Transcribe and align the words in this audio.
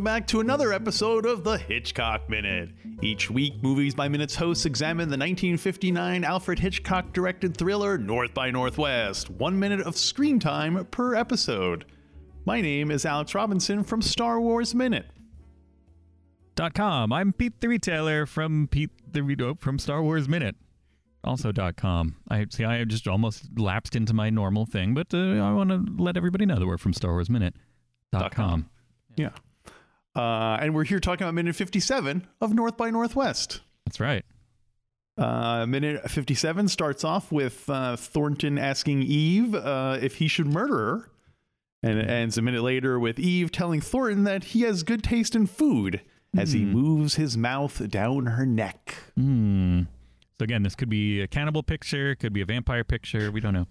welcome 0.00 0.18
back 0.18 0.26
to 0.26 0.40
another 0.40 0.72
episode 0.72 1.26
of 1.26 1.44
the 1.44 1.58
Hitchcock 1.58 2.30
Minute. 2.30 2.70
Each 3.02 3.30
week, 3.30 3.62
Movies 3.62 3.94
by 3.94 4.08
Minutes 4.08 4.34
hosts 4.34 4.64
examine 4.64 5.10
the 5.10 5.18
1959 5.18 6.24
Alfred 6.24 6.58
Hitchcock 6.58 7.12
directed 7.12 7.54
thriller 7.54 7.98
North 7.98 8.32
by 8.32 8.50
Northwest, 8.50 9.28
one 9.28 9.58
minute 9.58 9.82
of 9.82 9.98
screen 9.98 10.40
time 10.40 10.86
per 10.86 11.14
episode. 11.14 11.84
My 12.46 12.62
name 12.62 12.90
is 12.90 13.04
Alex 13.04 13.34
Robinson 13.34 13.84
from 13.84 14.00
Star 14.00 14.40
Wars 14.40 14.74
Minute. 14.74 15.04
Dot 16.54 16.72
com. 16.72 17.12
I'm 17.12 17.34
Pete 17.34 17.60
the 17.60 17.68
Retailer 17.68 18.24
from 18.24 18.68
Pete 18.70 18.92
the 19.12 19.22
Re- 19.22 19.54
from 19.58 19.78
Star 19.78 20.02
Wars 20.02 20.30
Minute. 20.30 20.56
Also 21.24 21.52
dot 21.52 21.76
com. 21.76 22.16
I 22.30 22.46
see. 22.48 22.64
I 22.64 22.84
just 22.84 23.06
almost 23.06 23.50
lapsed 23.58 23.94
into 23.94 24.14
my 24.14 24.30
normal 24.30 24.64
thing, 24.64 24.94
but 24.94 25.12
uh, 25.12 25.18
I 25.18 25.52
want 25.52 25.68
to 25.68 25.84
let 26.02 26.16
everybody 26.16 26.46
know 26.46 26.58
that 26.58 26.66
we're 26.66 26.78
from 26.78 26.94
Star 26.94 27.10
Wars 27.10 27.28
Minute. 27.28 27.54
Dot 28.12 28.34
com. 28.34 28.70
Yeah. 29.14 29.32
Uh, 30.20 30.58
and 30.60 30.74
we're 30.74 30.84
here 30.84 31.00
talking 31.00 31.24
about 31.24 31.32
minute 31.32 31.56
57 31.56 32.26
of 32.42 32.52
North 32.52 32.76
by 32.76 32.90
Northwest. 32.90 33.60
That's 33.86 34.00
right. 34.00 34.22
Uh, 35.16 35.64
minute 35.64 36.10
57 36.10 36.68
starts 36.68 37.04
off 37.04 37.32
with 37.32 37.70
uh, 37.70 37.96
Thornton 37.96 38.58
asking 38.58 39.02
Eve 39.02 39.54
uh, 39.54 39.96
if 40.02 40.16
he 40.16 40.28
should 40.28 40.46
murder 40.46 40.76
her. 40.76 41.10
And 41.82 41.98
it 41.98 42.10
ends 42.10 42.36
a 42.36 42.42
minute 42.42 42.62
later 42.62 43.00
with 43.00 43.18
Eve 43.18 43.50
telling 43.50 43.80
Thornton 43.80 44.24
that 44.24 44.44
he 44.44 44.60
has 44.62 44.82
good 44.82 45.02
taste 45.02 45.34
in 45.34 45.46
food 45.46 46.02
as 46.36 46.52
he 46.52 46.66
moves 46.66 47.14
his 47.14 47.38
mouth 47.38 47.88
down 47.88 48.26
her 48.26 48.44
neck. 48.44 48.96
Hmm. 49.16 49.84
So 50.38 50.44
again, 50.44 50.62
this 50.62 50.74
could 50.74 50.90
be 50.90 51.22
a 51.22 51.26
cannibal 51.26 51.62
picture, 51.62 52.14
could 52.14 52.34
be 52.34 52.42
a 52.42 52.46
vampire 52.46 52.84
picture. 52.84 53.32
We 53.32 53.40
don't 53.40 53.54
know. 53.54 53.66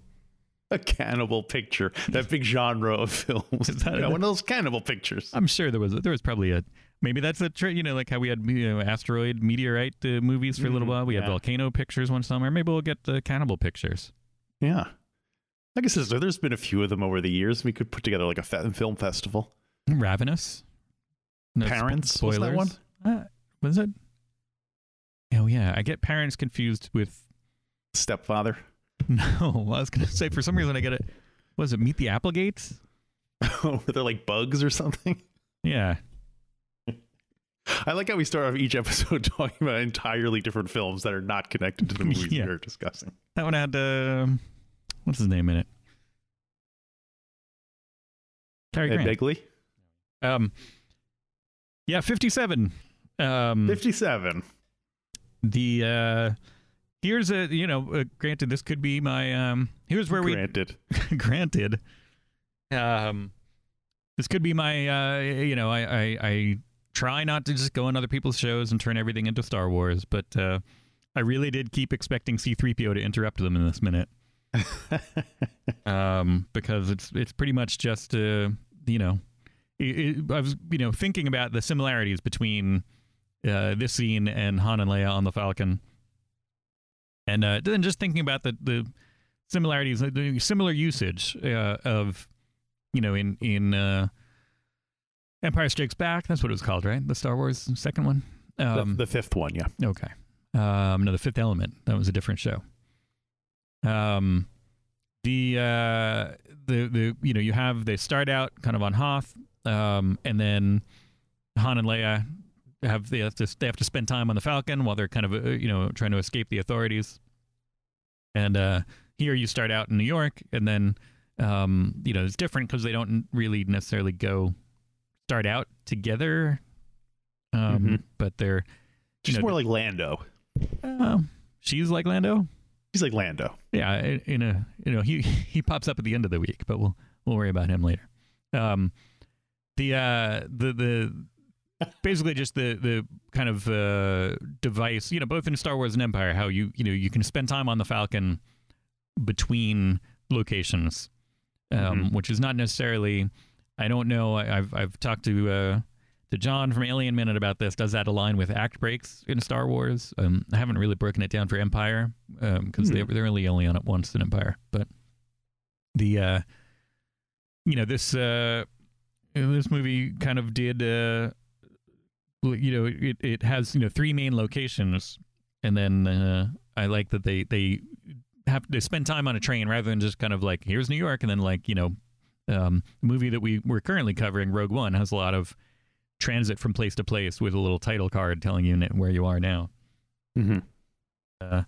A 0.72 0.78
cannibal 0.80 1.42
picture, 1.44 1.92
that 2.10 2.30
big 2.30 2.44
genre 2.44 2.94
of 2.96 3.12
films. 3.12 3.70
Is 3.70 3.78
that 3.84 3.96
Yeah, 4.00 4.08
one 4.08 4.16
of 4.16 4.22
those 4.22 4.42
cannibal 4.44 4.82
pictures. 4.82 5.32
I'm 5.34 5.48
sure 5.48 5.72
there 5.72 5.80
was 5.80 5.94
there 5.96 6.12
was 6.12 6.22
probably 6.22 6.52
a 6.52 6.64
maybe 7.02 7.22
that's 7.22 7.42
a 7.42 7.50
tr- 7.50 7.70
you 7.70 7.82
know 7.82 7.96
like 7.96 8.10
how 8.12 8.20
we 8.20 8.30
had 8.30 8.46
you 8.46 8.70
know, 8.70 8.80
asteroid 8.82 9.42
meteorite 9.42 9.96
uh, 10.06 10.22
movies 10.22 10.60
for 10.60 10.68
a 10.68 10.70
little 10.70 10.88
Mm, 10.88 10.92
while. 10.92 11.06
We 11.06 11.16
had 11.16 11.26
volcano 11.26 11.72
pictures 11.72 12.12
one 12.12 12.22
summer. 12.22 12.52
Maybe 12.52 12.72
we'll 12.72 12.82
get 12.82 13.00
uh, 13.08 13.20
cannibal 13.26 13.58
pictures. 13.58 14.12
Yeah. 14.62 14.86
I 15.78 15.82
guess 15.82 15.96
there's, 15.96 16.10
there's 16.10 16.38
been 16.38 16.52
a 16.54 16.58
few 16.58 16.84
of 16.84 16.90
them 16.90 17.02
over 17.02 17.22
the 17.22 17.32
years. 17.32 17.64
We 17.64 17.72
could 17.72 17.90
put 17.92 18.04
together 18.04 18.26
like 18.26 18.38
a 18.38 18.44
fe- 18.44 18.70
film 18.72 18.96
festival. 18.96 19.54
Ravenous. 19.90 20.64
No, 21.56 21.66
Parents, 21.68 22.22
was 22.22 22.36
spoilers. 22.36 22.52
that 22.52 22.58
one? 22.58 23.18
Uh, 23.20 23.24
was 23.62 23.78
it? 23.78 23.90
Oh 25.34 25.48
yeah, 25.48 25.74
I 25.76 25.82
get 25.82 26.02
parents 26.02 26.36
confused 26.36 26.90
with. 26.94 27.24
Stepfather. 27.96 28.58
No, 29.08 29.66
I 29.74 29.80
was 29.80 29.90
gonna 29.90 30.08
say 30.08 30.30
for 30.30 30.42
some 30.42 30.56
reason 30.56 30.76
I 30.76 30.82
get 30.82 30.94
it. 30.94 31.06
Was 31.58 31.74
it 31.74 31.80
Meet 31.80 31.98
the 31.98 32.10
Applegates? 32.10 32.76
Oh, 33.64 33.82
they're 33.88 34.04
like 34.04 34.26
bugs 34.26 34.64
or 34.64 34.70
something. 34.70 35.22
Yeah, 35.64 35.96
I 37.86 37.94
like 37.94 38.10
how 38.10 38.16
we 38.16 38.26
start 38.26 38.46
off 38.54 38.60
each 38.60 38.76
episode 38.76 39.24
talking 39.38 39.68
about 39.68 39.80
entirely 39.82 40.42
different 40.42 40.70
films 40.70 41.04
that 41.04 41.14
are 41.14 41.22
not 41.22 41.50
connected 41.50 41.90
to 41.90 41.96
the 41.96 42.04
movies 42.06 42.32
Yeah. 42.32 42.46
we 42.46 42.52
are 42.52 42.58
discussing. 42.58 43.12
that 43.36 43.44
one 43.44 43.54
had 43.54 43.76
um, 43.76 44.40
what's 45.06 45.20
his 45.20 45.28
name 45.28 45.50
in 45.50 45.58
it? 45.58 45.68
Cary 48.74 48.92
Ed 48.92 49.04
Grant. 49.04 49.20
Begley, 49.20 49.40
Um, 50.22 50.52
yeah, 51.88 52.02
fifty-seven. 52.02 52.72
Um, 53.18 53.68
57. 53.68 54.44
the 55.44 55.84
uh, 55.84 56.32
here's 57.02 57.32
a 57.32 57.48
you 57.48 57.68
know, 57.68 57.94
uh, 57.94 58.04
granted, 58.18 58.50
this 58.50 58.62
could 58.62 58.82
be 58.82 59.00
my 59.02 59.34
um. 59.52 59.70
Here's 59.88 60.10
where 60.10 60.22
we 60.22 60.34
Granted. 60.34 60.78
granted 61.18 61.80
um 62.72 63.32
this 64.18 64.28
could 64.28 64.44
be 64.44 64.54
my 64.54 64.88
uh 64.88 65.20
you 65.22 65.56
know 65.56 65.72
I, 65.72 65.80
I 65.80 66.18
i 66.22 66.58
try 66.94 67.24
not 67.24 67.46
to 67.46 67.54
just 67.54 67.74
go 67.74 67.86
on 67.86 67.96
other 67.96 68.08
people's 68.08 68.38
shows 68.38 68.72
and 68.72 68.80
turn 68.80 68.96
everything 68.96 69.26
into 69.26 69.42
star 69.42 69.70
wars 69.70 70.06
but 70.06 70.26
uh 70.38 70.60
i 71.16 71.20
really 71.22 71.50
did 71.50 71.72
keep 71.72 71.94
expecting 71.94 72.38
c3po 72.38 72.94
to 72.94 73.02
interrupt 73.02 73.40
them 73.40 73.56
in 73.56 73.66
this 73.66 73.82
minute 73.82 74.08
um 75.86 76.46
because 76.54 76.90
it's 76.92 77.12
it's 77.16 77.32
pretty 77.32 77.54
much 77.54 77.80
just 77.80 78.14
uh 78.14 78.50
you 78.86 79.00
know 79.00 79.20
it, 79.80 80.00
it, 80.00 80.32
i 80.32 80.40
was 80.40 80.56
you 80.70 80.78
know 80.78 80.92
thinking 80.92 81.28
about 81.28 81.52
the 81.54 81.62
similarities 81.62 82.20
between 82.22 82.84
uh 83.48 83.74
this 83.76 83.94
scene 83.94 84.28
and 84.28 84.60
han 84.60 84.80
and 84.80 84.92
leia 84.92 85.10
on 85.12 85.24
the 85.24 85.32
falcon 85.32 85.80
and 87.34 87.44
uh 87.44 87.62
then 87.64 87.82
just 87.82 88.00
thinking 88.00 88.22
about 88.22 88.44
the 88.44 88.58
the 88.62 88.86
similarities, 89.48 90.00
the 90.00 90.38
similar 90.40 90.72
usage 90.72 91.36
uh, 91.44 91.78
of, 91.86 92.28
you 92.94 93.02
know, 93.02 93.14
in 93.16 93.38
in 93.42 93.74
uh, 93.74 94.08
Empire 95.42 95.70
Strikes 95.70 95.94
Back. 95.96 96.28
That's 96.28 96.44
what 96.44 96.52
it 96.52 96.54
was 96.54 96.62
called, 96.62 96.86
right? 96.86 97.06
The 97.08 97.16
Star 97.16 97.36
Wars 97.36 97.70
second 97.76 98.06
one. 98.06 98.22
The- 98.58 98.82
Um, 98.82 98.96
the, 98.98 99.08
fifth 99.08 99.36
one, 99.36 99.56
yeah. 99.56 99.68
okay. 99.84 100.10
Um, 100.54 101.04
no, 101.06 101.12
the 101.12 101.18
Fifth 101.18 101.38
Element. 101.38 101.74
That 101.86 101.98
was 101.98 102.08
a 102.10 102.12
different 102.12 102.40
show. 102.40 102.62
Um, 103.84 104.48
the 105.24 105.58
uh, 105.58 106.36
the 106.66 106.88
the 106.88 107.16
you 107.22 107.34
know 107.34 107.40
you 107.40 107.54
have 107.54 107.86
they 107.86 107.98
start 107.98 108.30
out 108.30 108.52
kind 108.62 108.76
of 108.76 108.82
on 108.84 108.94
Hoth, 108.94 109.34
um, 109.66 110.18
and 110.26 110.40
then 110.40 110.82
Han 111.58 111.78
and 111.78 111.88
Leia 111.88 112.26
have 112.84 113.10
they 113.10 113.20
have 113.20 113.36
to 113.36 113.56
they 113.60 113.66
have 113.66 113.76
to 113.78 113.84
spend 113.84 114.08
time 114.08 114.30
on 114.30 114.36
the 114.36 114.42
Falcon 114.42 114.86
while 114.86 114.96
they're 114.96 115.08
kind 115.08 115.26
of 115.26 115.34
uh, 115.34 115.50
you 115.50 115.68
know 115.68 115.90
trying 115.90 116.12
to 116.12 116.18
escape 116.18 116.50
the 116.50 116.60
authorities. 116.60 117.20
And 118.36 118.56
uh, 118.56 118.82
here 119.18 119.34
you 119.34 119.48
start 119.48 119.72
out 119.72 119.90
in 119.90 119.98
New 119.98 120.04
York, 120.04 120.42
and 120.54 120.68
then 120.68 120.96
um, 121.40 121.96
you 122.04 122.14
know 122.14 122.24
it's 122.24 122.36
different 122.38 122.70
because 122.70 122.84
they 122.84 122.92
don't 122.92 123.28
really 123.34 123.64
necessarily 123.66 124.12
go 124.12 124.54
start 125.28 125.46
out 125.46 125.68
together, 125.86 126.62
um, 127.54 127.80
Mhm. 127.80 128.04
but 128.18 128.38
they're 128.38 128.64
Just 129.24 129.38
know, 129.40 129.42
more 129.44 129.54
like 129.54 129.66
Lando. 129.66 130.24
uh, 130.84 131.20
she's 131.60 131.90
like 131.90 132.06
Lando. 132.06 132.48
He's 132.94 133.02
like 133.04 133.14
Lando. 133.14 133.56
Yeah, 133.72 134.00
in 134.26 134.42
a 134.42 134.66
you 134.86 134.92
know 134.94 135.02
he 135.02 135.22
he 135.22 135.62
pops 135.62 135.88
up 135.88 136.00
at 136.00 136.06
the 136.06 136.16
end 136.16 136.26
of 136.26 136.32
the 136.32 136.40
week, 136.40 136.64
but 136.68 136.80
we'll 136.80 136.96
we'll 137.26 137.36
worry 137.36 137.50
about 137.50 137.70
him 137.70 137.84
later. 137.84 138.08
Um, 138.54 138.92
the 139.78 139.96
uh 139.96 140.40
the 140.50 140.74
the 140.74 141.26
basically 142.02 142.34
just 142.34 142.56
the 142.56 142.74
the 142.76 143.06
kind 143.32 143.48
of 143.50 143.68
uh 143.68 144.36
device 144.62 145.12
you 145.12 145.20
know 145.20 145.26
both 145.26 145.48
in 145.48 145.56
Star 145.56 145.78
Wars 145.78 145.94
and 145.94 146.02
Empire 146.02 146.34
how 146.34 146.48
you 146.48 146.72
you 146.76 146.84
know 146.84 146.92
you 146.92 147.10
can 147.10 147.24
spend 147.24 147.48
time 147.48 147.70
on 147.70 147.78
the 147.78 147.86
Falcon 147.86 148.40
between 149.24 150.00
locations, 150.30 151.10
um, 151.72 152.12
which 152.14 152.30
is 152.30 152.40
not 152.40 152.56
necessarily. 152.56 153.30
I 153.78 153.88
don't 153.88 154.08
know. 154.08 154.36
I- 154.36 154.58
I've 154.58 154.74
I've 154.74 155.00
talked 155.00 155.24
to 155.26 155.50
uh, 155.50 155.80
to 156.32 156.38
John 156.38 156.72
from 156.74 156.84
Alien 156.84 157.16
Minute 157.16 157.38
about 157.38 157.60
this. 157.60 157.76
Does 157.76 157.92
that 157.94 158.08
align 158.08 158.38
with 158.38 158.50
act 158.52 158.80
breaks 158.80 159.24
in 159.28 159.40
Star 159.42 159.68
Wars? 159.68 160.14
Um, 160.18 160.46
I 160.54 160.58
haven't 160.58 160.78
really 160.78 160.96
broken 160.96 161.22
it 161.24 161.32
down 161.32 161.48
for 161.48 161.58
Empire 161.58 162.12
because 162.40 162.90
they 162.92 163.04
they're 163.04 163.24
really 163.24 163.48
only 163.48 163.68
on 163.68 163.76
it 163.76 163.86
once 163.86 164.14
in 164.16 164.22
Empire. 164.22 164.58
But 164.72 164.88
the 165.96 166.20
uh, 166.20 166.40
you 167.66 167.76
know 167.76 167.86
this 167.86 168.14
uh, 168.14 168.66
this 169.34 169.72
movie 169.72 170.12
kind 170.20 170.40
of 170.40 170.54
did 170.54 170.82
uh, 170.84 171.32
you 172.44 172.72
know 172.72 172.86
it 172.86 173.18
it 173.20 173.44
has 173.44 173.76
you 173.76 173.82
know 173.82 173.90
three 173.90 174.14
main 174.14 174.36
locations, 174.36 175.20
and 175.64 175.76
then 175.76 176.08
uh, 176.08 176.48
I 176.78 176.86
like 176.86 177.10
that 177.10 177.24
they 177.24 177.44
they 177.44 177.82
have 178.48 178.66
they 178.70 178.80
spend 178.80 179.06
time 179.06 179.28
on 179.28 179.36
a 179.36 179.40
train 179.40 179.68
rather 179.68 179.90
than 179.90 180.00
just 180.00 180.18
kind 180.18 180.34
of 180.34 180.44
like 180.44 180.64
here's 180.66 180.90
New 180.90 180.98
York 180.98 181.24
and 181.24 181.30
then 181.30 181.40
like 181.40 181.68
you 181.68 181.76
know 181.76 181.96
um, 182.48 182.84
the 183.02 183.08
movie 183.08 183.30
that 183.30 183.42
we 183.42 183.60
we're 183.66 183.82
currently 183.82 184.14
covering 184.14 184.52
Rogue 184.52 184.72
One 184.72 184.94
has 184.94 185.12
a 185.12 185.16
lot 185.16 185.34
of 185.34 185.56
transit 186.20 186.60
from 186.60 186.74
place 186.74 186.96
to 186.96 187.04
place 187.04 187.40
with 187.40 187.54
a 187.54 187.60
little 187.60 187.80
title 187.80 188.10
card 188.10 188.42
telling 188.42 188.66
you 188.66 188.78
where 188.92 189.10
you 189.10 189.26
are 189.26 189.40
now. 189.40 189.70
Mm-hmm. 190.38 190.60
Uh, 191.42 191.64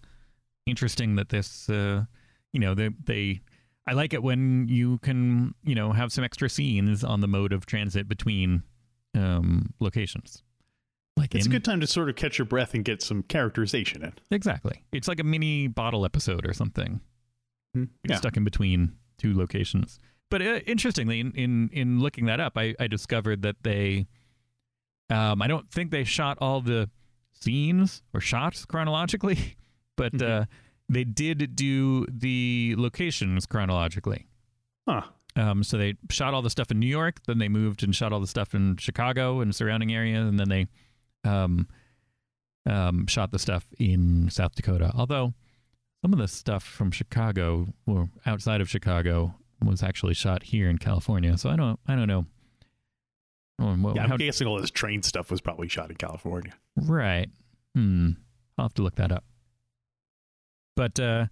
interesting 0.66 1.16
that 1.16 1.30
this 1.30 1.69
uh, 1.69 2.04
you 2.51 2.60
know 2.60 2.74
they 2.74 2.90
they 3.04 3.42
I 3.88 3.94
like 3.94 4.13
it 4.13 4.24
when 4.24 4.68
you 4.68 5.00
can 5.00 5.54
you 5.63 5.75
know 5.75 5.92
have 5.92 6.12
some 6.12 6.24
extra 6.24 6.50
scenes 6.50 7.04
on 7.04 7.22
the 7.22 7.28
mode 7.28 7.54
of 7.54 7.66
transit 7.66 8.07
between 8.07 8.63
um, 9.16 9.74
locations. 9.80 10.44
Like 11.22 11.36
It's 11.36 11.46
a 11.46 11.50
good 11.50 11.64
time 11.64 11.80
to 11.82 11.88
sort 11.88 12.10
of 12.10 12.16
catch 12.16 12.38
your 12.40 12.46
breath 12.46 12.74
and 12.74 12.84
get 12.84 13.02
some 13.04 13.22
characterization 13.24 14.04
in. 14.04 14.14
Exactly. 14.32 14.84
It's 14.92 15.08
like 15.08 15.20
a 15.20 15.24
mini 15.24 15.68
bottle 15.68 16.04
episode 16.04 16.46
or 16.48 16.54
something. 16.54 17.00
You're 17.76 17.88
Yeah. 18.08 18.16
stuck 18.18 18.36
in 18.38 18.44
between 18.44 18.94
two 19.20 19.34
locations. 19.36 20.00
But 20.32 20.42
uh, 20.42 20.60
interestingly, 20.66 21.20
in, 21.20 21.32
in 21.34 21.70
in 21.72 22.00
looking 22.00 22.26
that 22.26 22.40
up, 22.40 22.58
I, 22.58 22.74
I 22.80 22.88
discovered 22.88 23.44
that 23.44 23.58
they, 23.64 24.08
um, 25.10 25.42
I 25.42 25.48
don't 25.48 25.70
think 25.72 25.92
they 25.92 26.04
shot 26.04 26.38
all 26.42 26.62
the 26.62 26.90
scenes 27.34 28.02
or 28.14 28.20
shots 28.22 28.66
chronologically, 28.66 29.56
but 29.98 30.14
Mhm. 30.14 30.42
uh, 30.42 30.46
they 30.90 31.04
did 31.04 31.56
do 31.56 32.06
the 32.08 32.76
locations 32.78 33.46
chronologically. 33.46 34.28
Huh. 34.88 35.04
Um, 35.36 35.64
so 35.64 35.78
they 35.78 35.96
shot 36.10 36.34
all 36.34 36.42
the 36.42 36.50
stuff 36.50 36.72
in 36.72 36.80
New 36.80 36.88
York, 36.88 37.22
then 37.28 37.38
they 37.38 37.48
moved 37.48 37.84
and 37.84 37.96
shot 37.96 38.12
all 38.12 38.20
the 38.20 38.28
stuff 38.28 38.54
in 38.56 38.76
Chicago 38.78 39.40
and 39.40 39.56
surrounding 39.56 39.94
area, 39.94 40.20
and 40.22 40.40
then 40.40 40.50
they 40.50 40.68
um, 41.24 41.68
um, 42.66 43.08
shot 43.08 43.32
the 43.32 43.40
stuff 43.40 43.66
in 43.78 44.30
South 44.30 44.56
Dakota. 44.56 44.92
Although 44.96 45.34
some 46.04 46.14
of 46.14 46.20
the 46.20 46.28
stuff 46.28 46.64
from 46.64 46.92
Chicago 46.92 47.74
or 47.86 48.10
outside 48.26 48.62
of 48.62 48.70
Chicago 48.70 49.36
was 49.64 49.84
actually 49.84 50.14
shot 50.16 50.44
here 50.44 50.70
in 50.70 50.78
California. 50.78 51.38
So 51.38 51.50
I 51.50 51.56
don't 51.56 51.80
I 51.88 51.96
don't 51.96 52.08
know 52.08 52.26
Oh, 53.60 53.78
well, 53.80 53.94
Yeah, 53.96 54.04
I'm 54.06 54.10
how- 54.10 54.18
guessing 54.18 54.48
all 54.48 54.60
this 54.60 54.72
train 54.72 55.04
stuff 55.04 55.30
was 55.30 55.40
probably 55.40 55.68
shot 55.68 55.92
in 55.92 55.96
California. 55.98 56.54
right. 56.76 57.30
Hmm. 57.76 58.12
I'll 58.58 58.66
have 58.66 58.74
to 58.76 58.82
look 58.82 58.96
that 58.96 59.12
up. 59.12 59.24
But 60.76 61.00
uh, 61.00 61.28